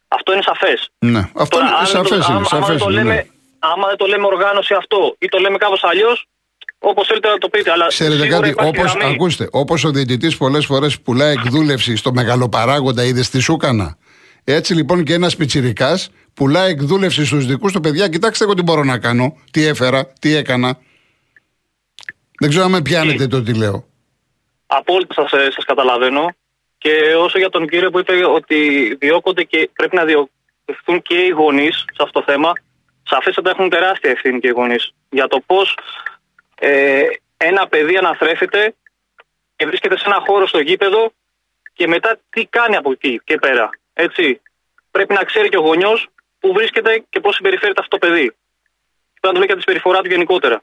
Αυτό 0.08 0.32
είναι 0.32 0.42
σαφές. 0.42 0.88
ναι. 0.98 1.30
Αυτό 1.34 1.58
είναι 1.60 1.68
σαφές. 1.84 2.26
Είναι, 2.26 2.36
άμα, 2.36 2.44
σαφές 2.44 2.66
δεν 2.68 2.78
το 2.78 2.84
είναι, 2.90 3.02
λέμε, 3.02 3.14
ναι. 3.14 3.22
άμα 3.58 3.86
δεν 3.86 3.96
το 3.96 4.06
λέμε 4.06 4.26
οργάνωση 4.26 4.74
αυτό 4.74 5.16
ή 5.18 5.28
το 5.28 5.38
λέμε 5.38 5.56
κάπως 5.58 5.84
αλλιώς, 5.84 6.26
όπως 6.78 7.06
θέλετε 7.06 7.28
να 7.28 7.38
το 7.38 7.48
πείτε. 7.48 7.70
Αλλά 7.70 7.86
Ξέρετε 7.86 8.16
σίγουρα 8.22 8.36
κάτι, 8.38 8.48
υπάρχει 8.48 8.78
όπως, 8.78 8.94
γραμμή. 8.94 9.14
ακούστε, 9.14 9.48
όπως 9.52 9.84
ο 9.84 9.90
διαιτητής 9.90 10.36
πολλές 10.36 10.66
φορές 10.66 11.00
πουλάει 11.00 11.32
εκδούλευση 11.32 11.96
στο 11.96 12.12
μεγαλοπαράγοντα 12.12 13.04
είδες 13.04 13.26
στη 13.26 13.40
Σούκανα. 13.40 13.96
Έτσι 14.48 14.74
λοιπόν 14.74 15.04
και 15.04 15.14
ένας 15.14 15.36
πιτσιρικάς 15.36 16.10
πουλάει 16.34 16.70
εκδούλευση 16.70 17.24
στους 17.24 17.46
δικούς 17.46 17.72
του 17.72 17.80
παιδιά. 17.80 18.08
Κοιτάξτε 18.08 18.44
εγώ 18.44 18.54
τι 18.54 18.62
μπορώ 18.62 18.84
να 18.84 18.98
κάνω, 18.98 19.36
τι 19.50 19.66
έφερα, 19.66 20.12
τι 20.20 20.34
έκανα. 20.34 20.78
Δεν 22.38 22.48
ξέρω 22.48 22.64
αν 22.64 22.70
με 22.70 22.82
πιάνετε 22.82 23.26
το 23.26 23.42
τι 23.42 23.56
λέω. 23.56 23.84
Απόλυτα 24.66 25.14
σας, 25.14 25.32
ε, 25.32 25.50
σας 25.50 25.64
καταλαβαίνω. 25.64 26.34
Και 26.78 27.14
όσο 27.18 27.38
για 27.38 27.48
τον 27.48 27.68
κύριο 27.68 27.90
που 27.90 27.98
είπε 27.98 28.26
ότι 28.26 28.94
διώκονται 28.94 29.42
και 29.42 29.70
πρέπει 29.72 29.96
να 29.96 30.04
διωχθούν 30.04 31.02
και 31.02 31.14
οι 31.14 31.28
γονείς 31.28 31.76
σε 31.76 32.02
αυτό 32.02 32.20
το 32.20 32.32
θέμα, 32.32 32.52
σαφέστατα 33.02 33.50
έχουν 33.50 33.70
τεράστια 33.70 34.10
ευθύνη 34.10 34.40
και 34.40 34.48
οι 34.48 34.54
γονείς. 34.56 34.92
Για 35.10 35.26
το 35.26 35.42
πώς 35.46 35.78
ε, 36.58 37.02
ένα 37.36 37.66
παιδί 37.68 37.96
αναθρέφεται 37.96 38.74
και 39.56 39.66
βρίσκεται 39.66 39.98
σε 39.98 40.04
ένα 40.06 40.22
χώρο 40.26 40.46
στο 40.46 40.58
γήπεδο 40.58 41.12
και 41.72 41.86
μετά 41.86 42.18
τι 42.30 42.44
κάνει 42.44 42.76
από 42.76 42.90
εκεί 42.90 43.20
και 43.24 43.36
πέρα. 43.36 43.70
Έτσι. 43.98 44.40
Πρέπει 44.90 45.12
να 45.12 45.24
ξέρει 45.24 45.48
και 45.48 45.56
ο 45.56 45.60
γονιός 45.60 46.08
που 46.40 46.52
βρίσκεται 46.52 47.04
και 47.10 47.20
πώς 47.20 47.34
συμπεριφέρεται 47.34 47.80
αυτό 47.80 47.98
το 47.98 48.06
παιδί. 48.06 48.26
Πρέπει 49.20 49.26
να 49.26 49.32
το 49.32 49.38
λέει 49.38 49.46
και 49.48 49.54
τη 49.54 49.60
συμπεριφορά 49.60 50.00
του 50.00 50.08
γενικότερα. 50.08 50.62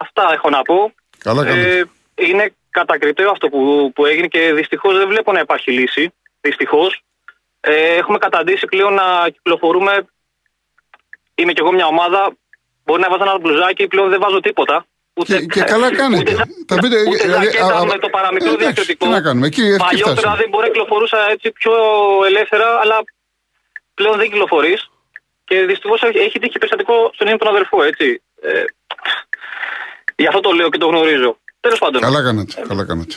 Αυτά 0.00 0.32
έχω 0.32 0.50
να 0.50 0.62
πω. 0.62 0.92
Καλά 1.18 1.44
κάνετε. 1.44 1.78
Ε, 1.78 1.84
είναι 2.14 2.54
κατακριτέο 2.70 3.30
αυτό 3.30 3.48
που, 3.48 3.92
που 3.94 4.06
έγινε 4.06 4.26
και 4.26 4.52
δυστυχώς 4.52 4.96
δεν 4.96 5.08
βλέπω 5.08 5.32
να 5.32 5.40
υπάρχει 5.40 5.72
λύση. 5.72 6.12
Δυστυχώς. 6.40 7.02
Ε, 7.60 7.94
έχουμε 7.94 8.18
καταντήσει 8.18 8.66
πλέον 8.66 8.94
να 8.94 9.30
κυκλοφορούμε. 9.30 10.06
Είμαι 11.34 11.52
κι 11.52 11.60
εγώ 11.60 11.72
μια 11.72 11.86
ομάδα. 11.86 12.36
Μπορεί 12.84 13.00
να 13.00 13.08
βάζω 13.08 13.22
ένα 13.22 13.38
μπλουζάκι, 13.38 13.86
πλέον 13.86 14.10
δεν 14.10 14.20
βάζω 14.20 14.40
τίποτα. 14.40 14.86
Ούτε, 15.18 15.38
Και, 15.38 15.46
και 15.46 15.60
καλά 15.60 15.88
κάνετε. 16.00 16.32
Ούτε, 16.32 16.44
Τα 16.66 16.74
πείτε, 16.82 16.96
ούτε 17.08 17.22
δηλαδή, 17.26 17.44
ζακέτα 17.44 17.64
α, 17.74 17.78
α, 17.80 17.84
με 17.84 17.98
το 18.04 18.08
παραμικρό 18.08 18.48
εντάξει, 18.48 18.64
διακριτικό. 18.64 19.04
Τι 19.06 19.10
να 19.12 19.20
κάνουμε, 19.26 19.46
εκεί, 19.46 19.62
εκεί 19.62 19.76
Παλιότερα 19.76 20.16
φτάσαμε. 20.16 20.36
δεν 20.40 20.48
μπορεί 20.50 20.64
να 20.66 20.70
κυκλοφορούσα 20.72 21.18
έτσι 21.34 21.46
πιο 21.60 21.72
ελεύθερα, 22.30 22.68
αλλά 22.82 22.96
πλέον 23.94 24.16
δεν 24.20 24.26
κυκλοφορείς. 24.30 24.80
Και 25.48 25.56
δυστυχώς 25.70 26.00
έχει 26.26 26.38
τύχει 26.38 26.58
περιστατικό 26.58 26.94
στον 27.14 27.26
ίδιο 27.26 27.38
τον 27.38 27.48
αδερφό, 27.54 27.82
έτσι. 27.90 28.22
Ε, 28.42 28.64
γι' 30.22 30.26
αυτό 30.26 30.40
το 30.40 30.50
λέω 30.50 30.68
και 30.70 30.78
το 30.78 30.86
γνωρίζω. 30.86 31.38
Τέλος 31.60 31.78
πάντων. 31.78 32.00
Καλά 32.00 32.22
κάνετε, 32.22 32.52
καλά 32.68 32.84
κάνετε. 32.84 33.14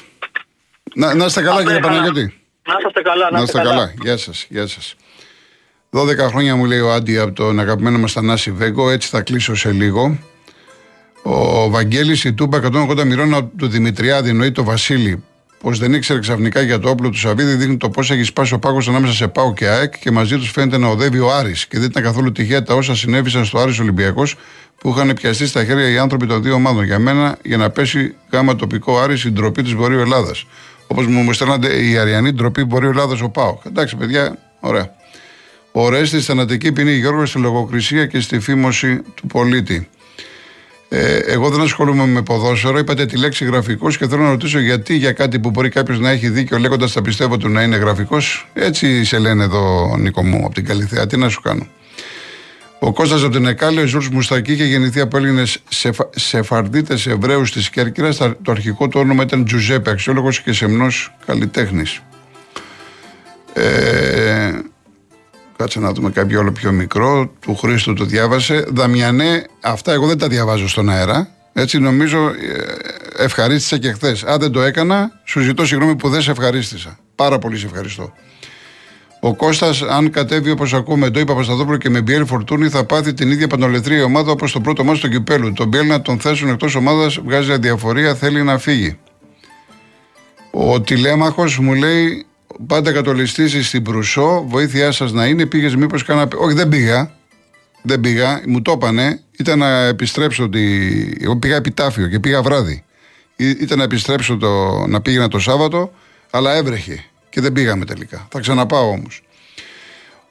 Να, 0.93 1.13
να 1.15 1.25
είστε 1.25 1.41
καλά 1.41 1.51
Αυτά 1.59 1.63
κύριε 1.63 1.77
ήθελα 1.79 1.93
να- 1.95 2.01
Παναγιώτη. 2.01 2.25
Να 2.67 2.75
είστε 2.87 3.01
καλά, 3.01 3.31
Να 3.31 3.41
είστε 3.41 3.57
καλά. 3.61 3.93
Γεια 4.01 4.17
σας. 4.17 4.45
Γεια 4.49 4.67
σας. 4.67 4.95
12 5.91 6.17
χρόνια 6.27 6.55
μου 6.55 6.65
λέει 6.65 6.79
ο 6.79 6.91
Άντι 6.91 7.17
από 7.19 7.31
τον 7.33 7.59
αγαπημένο 7.59 7.97
μας 7.97 8.11
Θανάση 8.11 8.51
Βέγκο. 8.51 8.89
Έτσι 8.89 9.09
θα 9.09 9.21
κλείσω 9.21 9.55
σε 9.55 9.71
λίγο. 9.71 10.17
Ο 11.23 11.69
Βαγγέλης 11.69 12.23
η 12.23 12.33
Τούμπα 12.33 12.59
180 12.63 13.03
μοιρών 13.05 13.33
από 13.33 13.57
του 13.57 13.67
Δημητριάδη 13.67 14.29
εννοεί 14.29 14.51
το 14.51 14.63
Βασίλη 14.63 15.23
πως 15.61 15.79
δεν 15.79 15.93
ήξερε 15.93 16.19
ξαφνικά 16.19 16.61
για 16.61 16.79
το 16.79 16.89
όπλο 16.89 17.09
του 17.09 17.17
Σαββίδη 17.17 17.53
δείχνει 17.53 17.77
το 17.77 17.89
πώς 17.89 18.11
έχει 18.11 18.23
σπάσει 18.23 18.53
ο 18.53 18.59
πάγος 18.59 18.87
ανάμεσα 18.87 19.13
σε 19.13 19.27
Πάο 19.27 19.53
και 19.53 19.67
ΑΕΚ 19.67 19.99
και 19.99 20.11
μαζί 20.11 20.37
τους 20.37 20.51
φαίνεται 20.51 20.77
να 20.77 20.87
οδεύει 20.87 21.19
ο 21.19 21.33
Άρης 21.33 21.67
και 21.67 21.79
δεν 21.79 21.89
ήταν 21.89 22.03
καθόλου 22.03 22.31
τυχαία 22.31 22.63
τα 22.63 22.73
όσα 22.73 22.95
συνέβησαν 22.95 23.45
στο 23.45 23.59
Άρης 23.59 23.79
Ολυμπιακός 23.79 24.35
που 24.77 24.89
είχαν 24.89 25.13
πιαστεί 25.13 25.47
στα 25.47 25.65
χέρια 25.65 25.89
οι 25.89 25.97
άνθρωποι 25.97 26.25
των 26.25 26.43
δύο 26.43 26.53
ομάδων. 26.53 26.83
Για 26.83 26.99
μένα, 26.99 27.37
για 27.43 27.57
να 27.57 27.69
πέσει 27.69 28.15
γάμα 28.31 28.55
τοπικό 28.55 28.99
Άρης 28.99 29.23
η 29.23 29.31
ντροπή 29.31 29.63
της 29.63 29.73
Βορείου 29.73 29.99
Ελλάδας. 29.99 30.45
Όπως 30.87 31.07
μου 31.07 31.33
στέλνατε 31.33 31.83
η 31.85 31.97
Αριανή 31.97 32.31
ντροπή 32.31 32.63
Βορείου 32.63 32.89
Ελλάδας 32.89 33.21
ο 33.21 33.29
Πάο. 33.29 33.57
Εντάξει, 33.65 33.95
παιδιά, 33.95 34.37
ωραία. 34.59 34.93
Ο 35.71 35.89
Ρέστη 35.89 36.19
θανατική 36.19 36.71
ποινή 36.71 36.91
Γιώργος 36.91 37.29
στη 37.29 37.39
λογοκρισία 37.39 38.05
και 38.05 38.19
στη 38.19 38.39
φήμωση 38.39 39.01
του 39.15 39.27
πολίτη. 39.27 39.89
Ε, 40.91 41.17
εγώ 41.17 41.49
δεν 41.49 41.61
ασχολούμαι 41.61 42.05
με 42.05 42.21
ποδόσφαιρο. 42.21 42.77
Είπατε 42.77 43.05
τη 43.05 43.17
λέξη 43.17 43.45
γραφικός 43.45 43.97
και 43.97 44.07
θέλω 44.07 44.23
να 44.23 44.29
ρωτήσω 44.29 44.59
γιατί 44.59 44.95
για 44.95 45.11
κάτι 45.11 45.39
που 45.39 45.49
μπορεί 45.49 45.69
κάποιος 45.69 45.99
να 45.99 46.09
έχει 46.09 46.29
δίκιο 46.29 46.57
λέγοντας 46.57 46.93
τα 46.93 47.01
πιστεύω 47.01 47.37
του 47.37 47.49
να 47.49 47.63
είναι 47.63 47.75
γραφικός. 47.75 48.47
Έτσι 48.53 49.03
σε 49.03 49.19
λένε 49.19 49.43
εδώ, 49.43 49.95
Νίκο 49.97 50.23
μου, 50.23 50.45
από 50.45 50.53
την 50.53 50.65
Καλυθέα. 50.65 51.07
Τι 51.07 51.17
να 51.17 51.29
σου 51.29 51.41
κάνω. 51.41 51.67
Ο 52.79 52.93
Κώστας 52.93 53.23
από 53.23 53.31
την 53.31 53.45
Εκάλη, 53.45 53.81
ο 53.81 53.85
Ζουρς 53.85 54.09
Μουστακή 54.09 54.51
είχε 54.51 54.63
γεννηθεί 54.63 54.99
από 54.99 55.17
Έλληνες 55.17 55.57
σεφα... 55.69 56.09
σεφαρδίτες 56.15 57.07
Εβραίους 57.07 57.51
της 57.51 57.69
Κέρκυρας. 57.69 58.17
Το 58.17 58.51
αρχικό 58.51 58.87
του 58.87 58.99
όνομα 58.99 59.23
ήταν 59.23 59.45
Τζουζέπε, 59.45 59.89
αξιόλογος 59.89 60.41
και 60.41 60.53
σεμνός 60.53 61.15
καλλιτέχνης. 61.25 62.01
Ε, 63.53 64.51
Κάτσε 65.59 65.79
να 65.79 65.91
δούμε 65.91 66.09
κάποιο 66.09 66.39
όλο 66.39 66.51
πιο 66.51 66.71
μικρό. 66.71 67.31
Του 67.39 67.55
Χρήστου 67.55 67.93
το 67.93 68.05
διάβασε. 68.05 68.65
Δαμιανέ, 68.69 69.45
αυτά 69.61 69.91
εγώ 69.91 70.07
δεν 70.07 70.17
τα 70.17 70.27
διαβάζω 70.27 70.67
στον 70.67 70.89
αέρα. 70.89 71.29
Έτσι 71.53 71.79
νομίζω 71.79 72.27
ε, 72.27 73.23
ευχαρίστησα 73.23 73.77
και 73.77 73.91
χθες. 73.91 74.23
Αν 74.23 74.39
δεν 74.39 74.51
το 74.51 74.61
έκανα, 74.61 75.11
σου 75.25 75.39
ζητώ 75.39 75.65
συγγνώμη 75.65 75.95
που 75.95 76.09
δεν 76.09 76.21
σε 76.21 76.31
ευχαρίστησα. 76.31 76.99
Πάρα 77.15 77.39
πολύ 77.39 77.57
σε 77.57 77.65
ευχαριστώ. 77.65 78.13
Ο 79.19 79.35
Κώστας, 79.35 79.81
αν 79.81 80.09
κατέβει 80.09 80.51
όπως 80.51 80.73
ακούμε 80.73 81.09
το 81.09 81.19
είπα 81.19 81.31
Παπασταδόπουλο 81.31 81.77
και 81.77 81.89
με 81.89 82.01
Μπιέλ 82.01 82.25
Φορτούνη, 82.25 82.69
θα 82.69 82.83
πάθει 82.83 83.13
την 83.13 83.31
ίδια 83.31 83.47
παντολετρία 83.47 84.03
ομάδα 84.03 84.31
όπως 84.31 84.51
το 84.51 84.59
πρώτο 84.59 84.83
μάτι 84.83 84.99
του 84.99 85.09
κυπέλου. 85.09 85.53
Τον 85.53 85.67
Μπιέλ 85.67 85.87
να 85.87 86.01
τον 86.01 86.19
θέσουν 86.19 86.49
εκτός 86.49 86.75
ομάδας, 86.75 87.19
βγάζει 87.19 87.51
αδιαφορία, 87.51 88.15
θέλει 88.15 88.43
να 88.43 88.57
φύγει. 88.57 88.99
Ο 90.51 90.81
τηλέμαχος 90.81 91.57
μου 91.57 91.73
λέει 91.73 92.25
πάντα 92.67 92.91
κατολιστήσεις 92.91 93.67
στην 93.67 93.83
Προυσό, 93.83 94.45
βοήθειά 94.47 94.91
σας 94.91 95.11
να 95.11 95.25
είναι. 95.25 95.45
Πήγες 95.45 95.75
μήπως 95.75 96.03
κάνα. 96.03 96.27
Όχι, 96.37 96.53
δεν 96.55 96.69
πήγα. 96.69 97.11
Δεν 97.81 97.99
πήγα. 97.99 98.41
Μου 98.47 98.61
το 98.61 98.71
είπανε. 98.71 99.19
Ήταν 99.37 99.59
να 99.59 99.85
επιστρέψω. 99.85 100.49
Τη... 100.49 100.61
Εγώ 101.21 101.37
πήγα 101.37 101.55
επιτάφιο 101.55 102.07
και 102.07 102.19
πήγα 102.19 102.41
βράδυ. 102.41 102.83
Ή- 103.35 103.49
Ήταν 103.49 103.77
να 103.77 103.83
επιστρέψω 103.83 104.37
το... 104.37 104.85
να 104.87 105.01
πήγαινα 105.01 105.27
το 105.27 105.39
Σάββατο, 105.39 105.91
αλλά 106.29 106.55
έβρεχε 106.55 107.03
και 107.29 107.41
δεν 107.41 107.53
πήγαμε 107.53 107.85
τελικά. 107.85 108.27
Θα 108.31 108.39
ξαναπάω 108.39 108.89
όμως. 108.89 109.23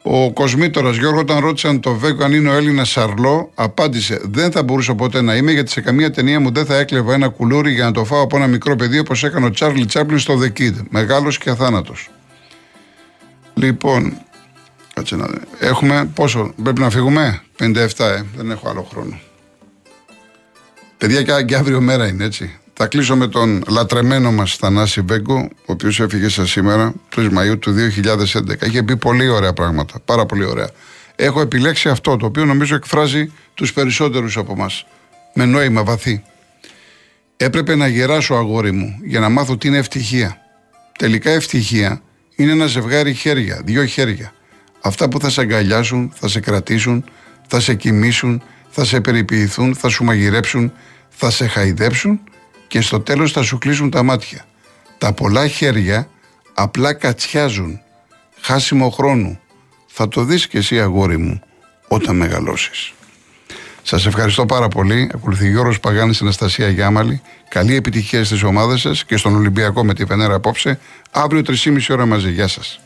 Ο 0.02 0.32
Κοσμήτορα 0.32 0.90
Γιώργο, 0.90 1.20
όταν 1.20 1.38
ρώτησαν 1.38 1.80
το 1.80 1.94
Βέγκο 1.94 2.24
αν 2.24 2.32
είναι 2.32 2.48
ο 2.48 2.52
Έλληνας 2.52 2.90
Σαρλό, 2.90 3.50
απάντησε: 3.54 4.20
Δεν 4.22 4.50
θα 4.50 4.62
μπορούσα 4.62 4.94
ποτέ 4.94 5.22
να 5.22 5.36
είμαι, 5.36 5.52
γιατί 5.52 5.70
σε 5.70 5.80
καμία 5.80 6.10
ταινία 6.10 6.40
μου 6.40 6.52
δεν 6.52 6.66
θα 6.66 6.76
έκλεβα 6.76 7.14
ένα 7.14 7.28
κουλούρι 7.28 7.72
για 7.72 7.84
να 7.84 7.92
το 7.92 8.04
φάω 8.04 8.22
από 8.22 8.36
ένα 8.36 8.46
μικρό 8.46 8.76
παιδί 8.76 8.98
όπως 8.98 9.24
έκανε 9.24 9.46
ο 9.46 9.50
Τσάρλι 9.50 9.86
Τσάπλιν 9.86 10.18
στο 10.18 10.38
The 10.42 10.60
Kid. 10.60 10.74
Μεγάλος 10.90 11.38
και 11.38 11.50
αθάνατος. 11.50 12.10
Λοιπόν, 13.58 14.18
κάτσε 14.94 15.16
να 15.16 15.26
δούμε. 15.26 15.40
Έχουμε 15.58 16.10
πόσο, 16.14 16.54
πρέπει 16.62 16.80
να 16.80 16.90
φύγουμε; 16.90 17.42
57, 17.58 17.76
ε, 17.98 18.22
δεν 18.36 18.50
έχω 18.50 18.68
άλλο 18.68 18.82
χρόνο. 18.82 19.20
Παιδιά, 20.98 21.22
και, 21.22 21.42
και 21.44 21.56
αύριο 21.56 21.80
μέρα 21.80 22.06
είναι 22.06 22.24
έτσι. 22.24 22.58
Θα 22.72 22.86
κλείσω 22.86 23.16
με 23.16 23.26
τον 23.28 23.64
λατρεμένο 23.68 24.32
μας 24.32 24.56
Θανάση 24.56 25.00
Βέγκο, 25.00 25.38
ο 25.38 25.72
οποίος 25.72 26.00
έφυγε 26.00 26.28
σα 26.28 26.46
σήμερα, 26.46 26.94
3 27.16 27.28
Μαου 27.32 27.58
του 27.58 27.74
2011. 27.74 28.66
Είχε 28.66 28.82
πει 28.82 28.96
πολύ 28.96 29.28
ωραία 29.28 29.52
πράγματα. 29.52 30.00
Πάρα 30.04 30.26
πολύ 30.26 30.44
ωραία. 30.44 30.70
Έχω 31.16 31.40
επιλέξει 31.40 31.88
αυτό, 31.88 32.16
το 32.16 32.26
οποίο 32.26 32.44
νομίζω 32.44 32.74
εκφράζει 32.74 33.32
τους 33.54 33.72
περισσότερους 33.72 34.36
από 34.36 34.52
εμά. 34.52 34.70
Με 35.34 35.44
νόημα 35.44 35.84
βαθύ. 35.84 36.22
Έπρεπε 37.36 37.74
να 37.74 37.86
γεράσω, 37.86 38.34
αγόρι 38.34 38.72
μου, 38.72 38.98
για 39.02 39.20
να 39.20 39.28
μάθω 39.28 39.56
τι 39.56 39.68
είναι 39.68 39.78
ευτυχία. 39.78 40.36
Τελικά 40.98 41.30
ευτυχία 41.30 42.02
είναι 42.38 42.52
ένα 42.52 42.66
ζευγάρι 42.66 43.14
χέρια, 43.14 43.60
δύο 43.64 43.84
χέρια. 43.84 44.32
Αυτά 44.80 45.08
που 45.08 45.20
θα 45.20 45.30
σε 45.30 45.40
αγκαλιάσουν, 45.40 46.12
θα 46.14 46.28
σε 46.28 46.40
κρατήσουν, 46.40 47.04
θα 47.48 47.60
σε 47.60 47.74
κοιμήσουν, 47.74 48.42
θα 48.68 48.84
σε 48.84 49.00
περιποιηθούν, 49.00 49.74
θα 49.74 49.88
σου 49.88 50.04
μαγειρέψουν, 50.04 50.72
θα 51.08 51.30
σε 51.30 51.46
χαϊδέψουν 51.46 52.20
και 52.68 52.80
στο 52.80 53.00
τέλος 53.00 53.32
θα 53.32 53.42
σου 53.42 53.58
κλείσουν 53.58 53.90
τα 53.90 54.02
μάτια. 54.02 54.44
Τα 54.98 55.12
πολλά 55.12 55.48
χέρια 55.48 56.08
απλά 56.54 56.92
κατσιάζουν. 56.92 57.80
Χάσιμο 58.40 58.90
χρόνου. 58.90 59.40
Θα 59.86 60.08
το 60.08 60.24
δεις 60.24 60.46
και 60.46 60.58
εσύ 60.58 60.80
αγόρι 60.80 61.16
μου 61.16 61.40
όταν 61.88 62.16
μεγαλώσεις. 62.16 62.92
Σας 63.88 64.06
ευχαριστώ 64.06 64.46
πάρα 64.46 64.68
πολύ. 64.68 65.10
Ακολουθεί 65.14 65.50
Γιώργος 65.50 65.80
Παγάνης 65.80 66.22
Αναστασία 66.22 66.68
Γιάμαλη. 66.68 67.22
Καλή 67.48 67.74
επιτυχία 67.74 68.24
στις 68.24 68.42
ομάδες 68.42 68.80
σας 68.80 69.04
και 69.04 69.16
στον 69.16 69.36
Ολυμπιακό 69.36 69.84
με 69.84 69.94
τη 69.94 70.06
Φενέρα 70.06 70.34
απόψε. 70.34 70.78
Αύριο 71.10 71.42
3,5 71.42 71.90
ώρα 71.90 72.06
μαζί. 72.06 72.30
Γεια 72.30 72.48
σας. 72.48 72.80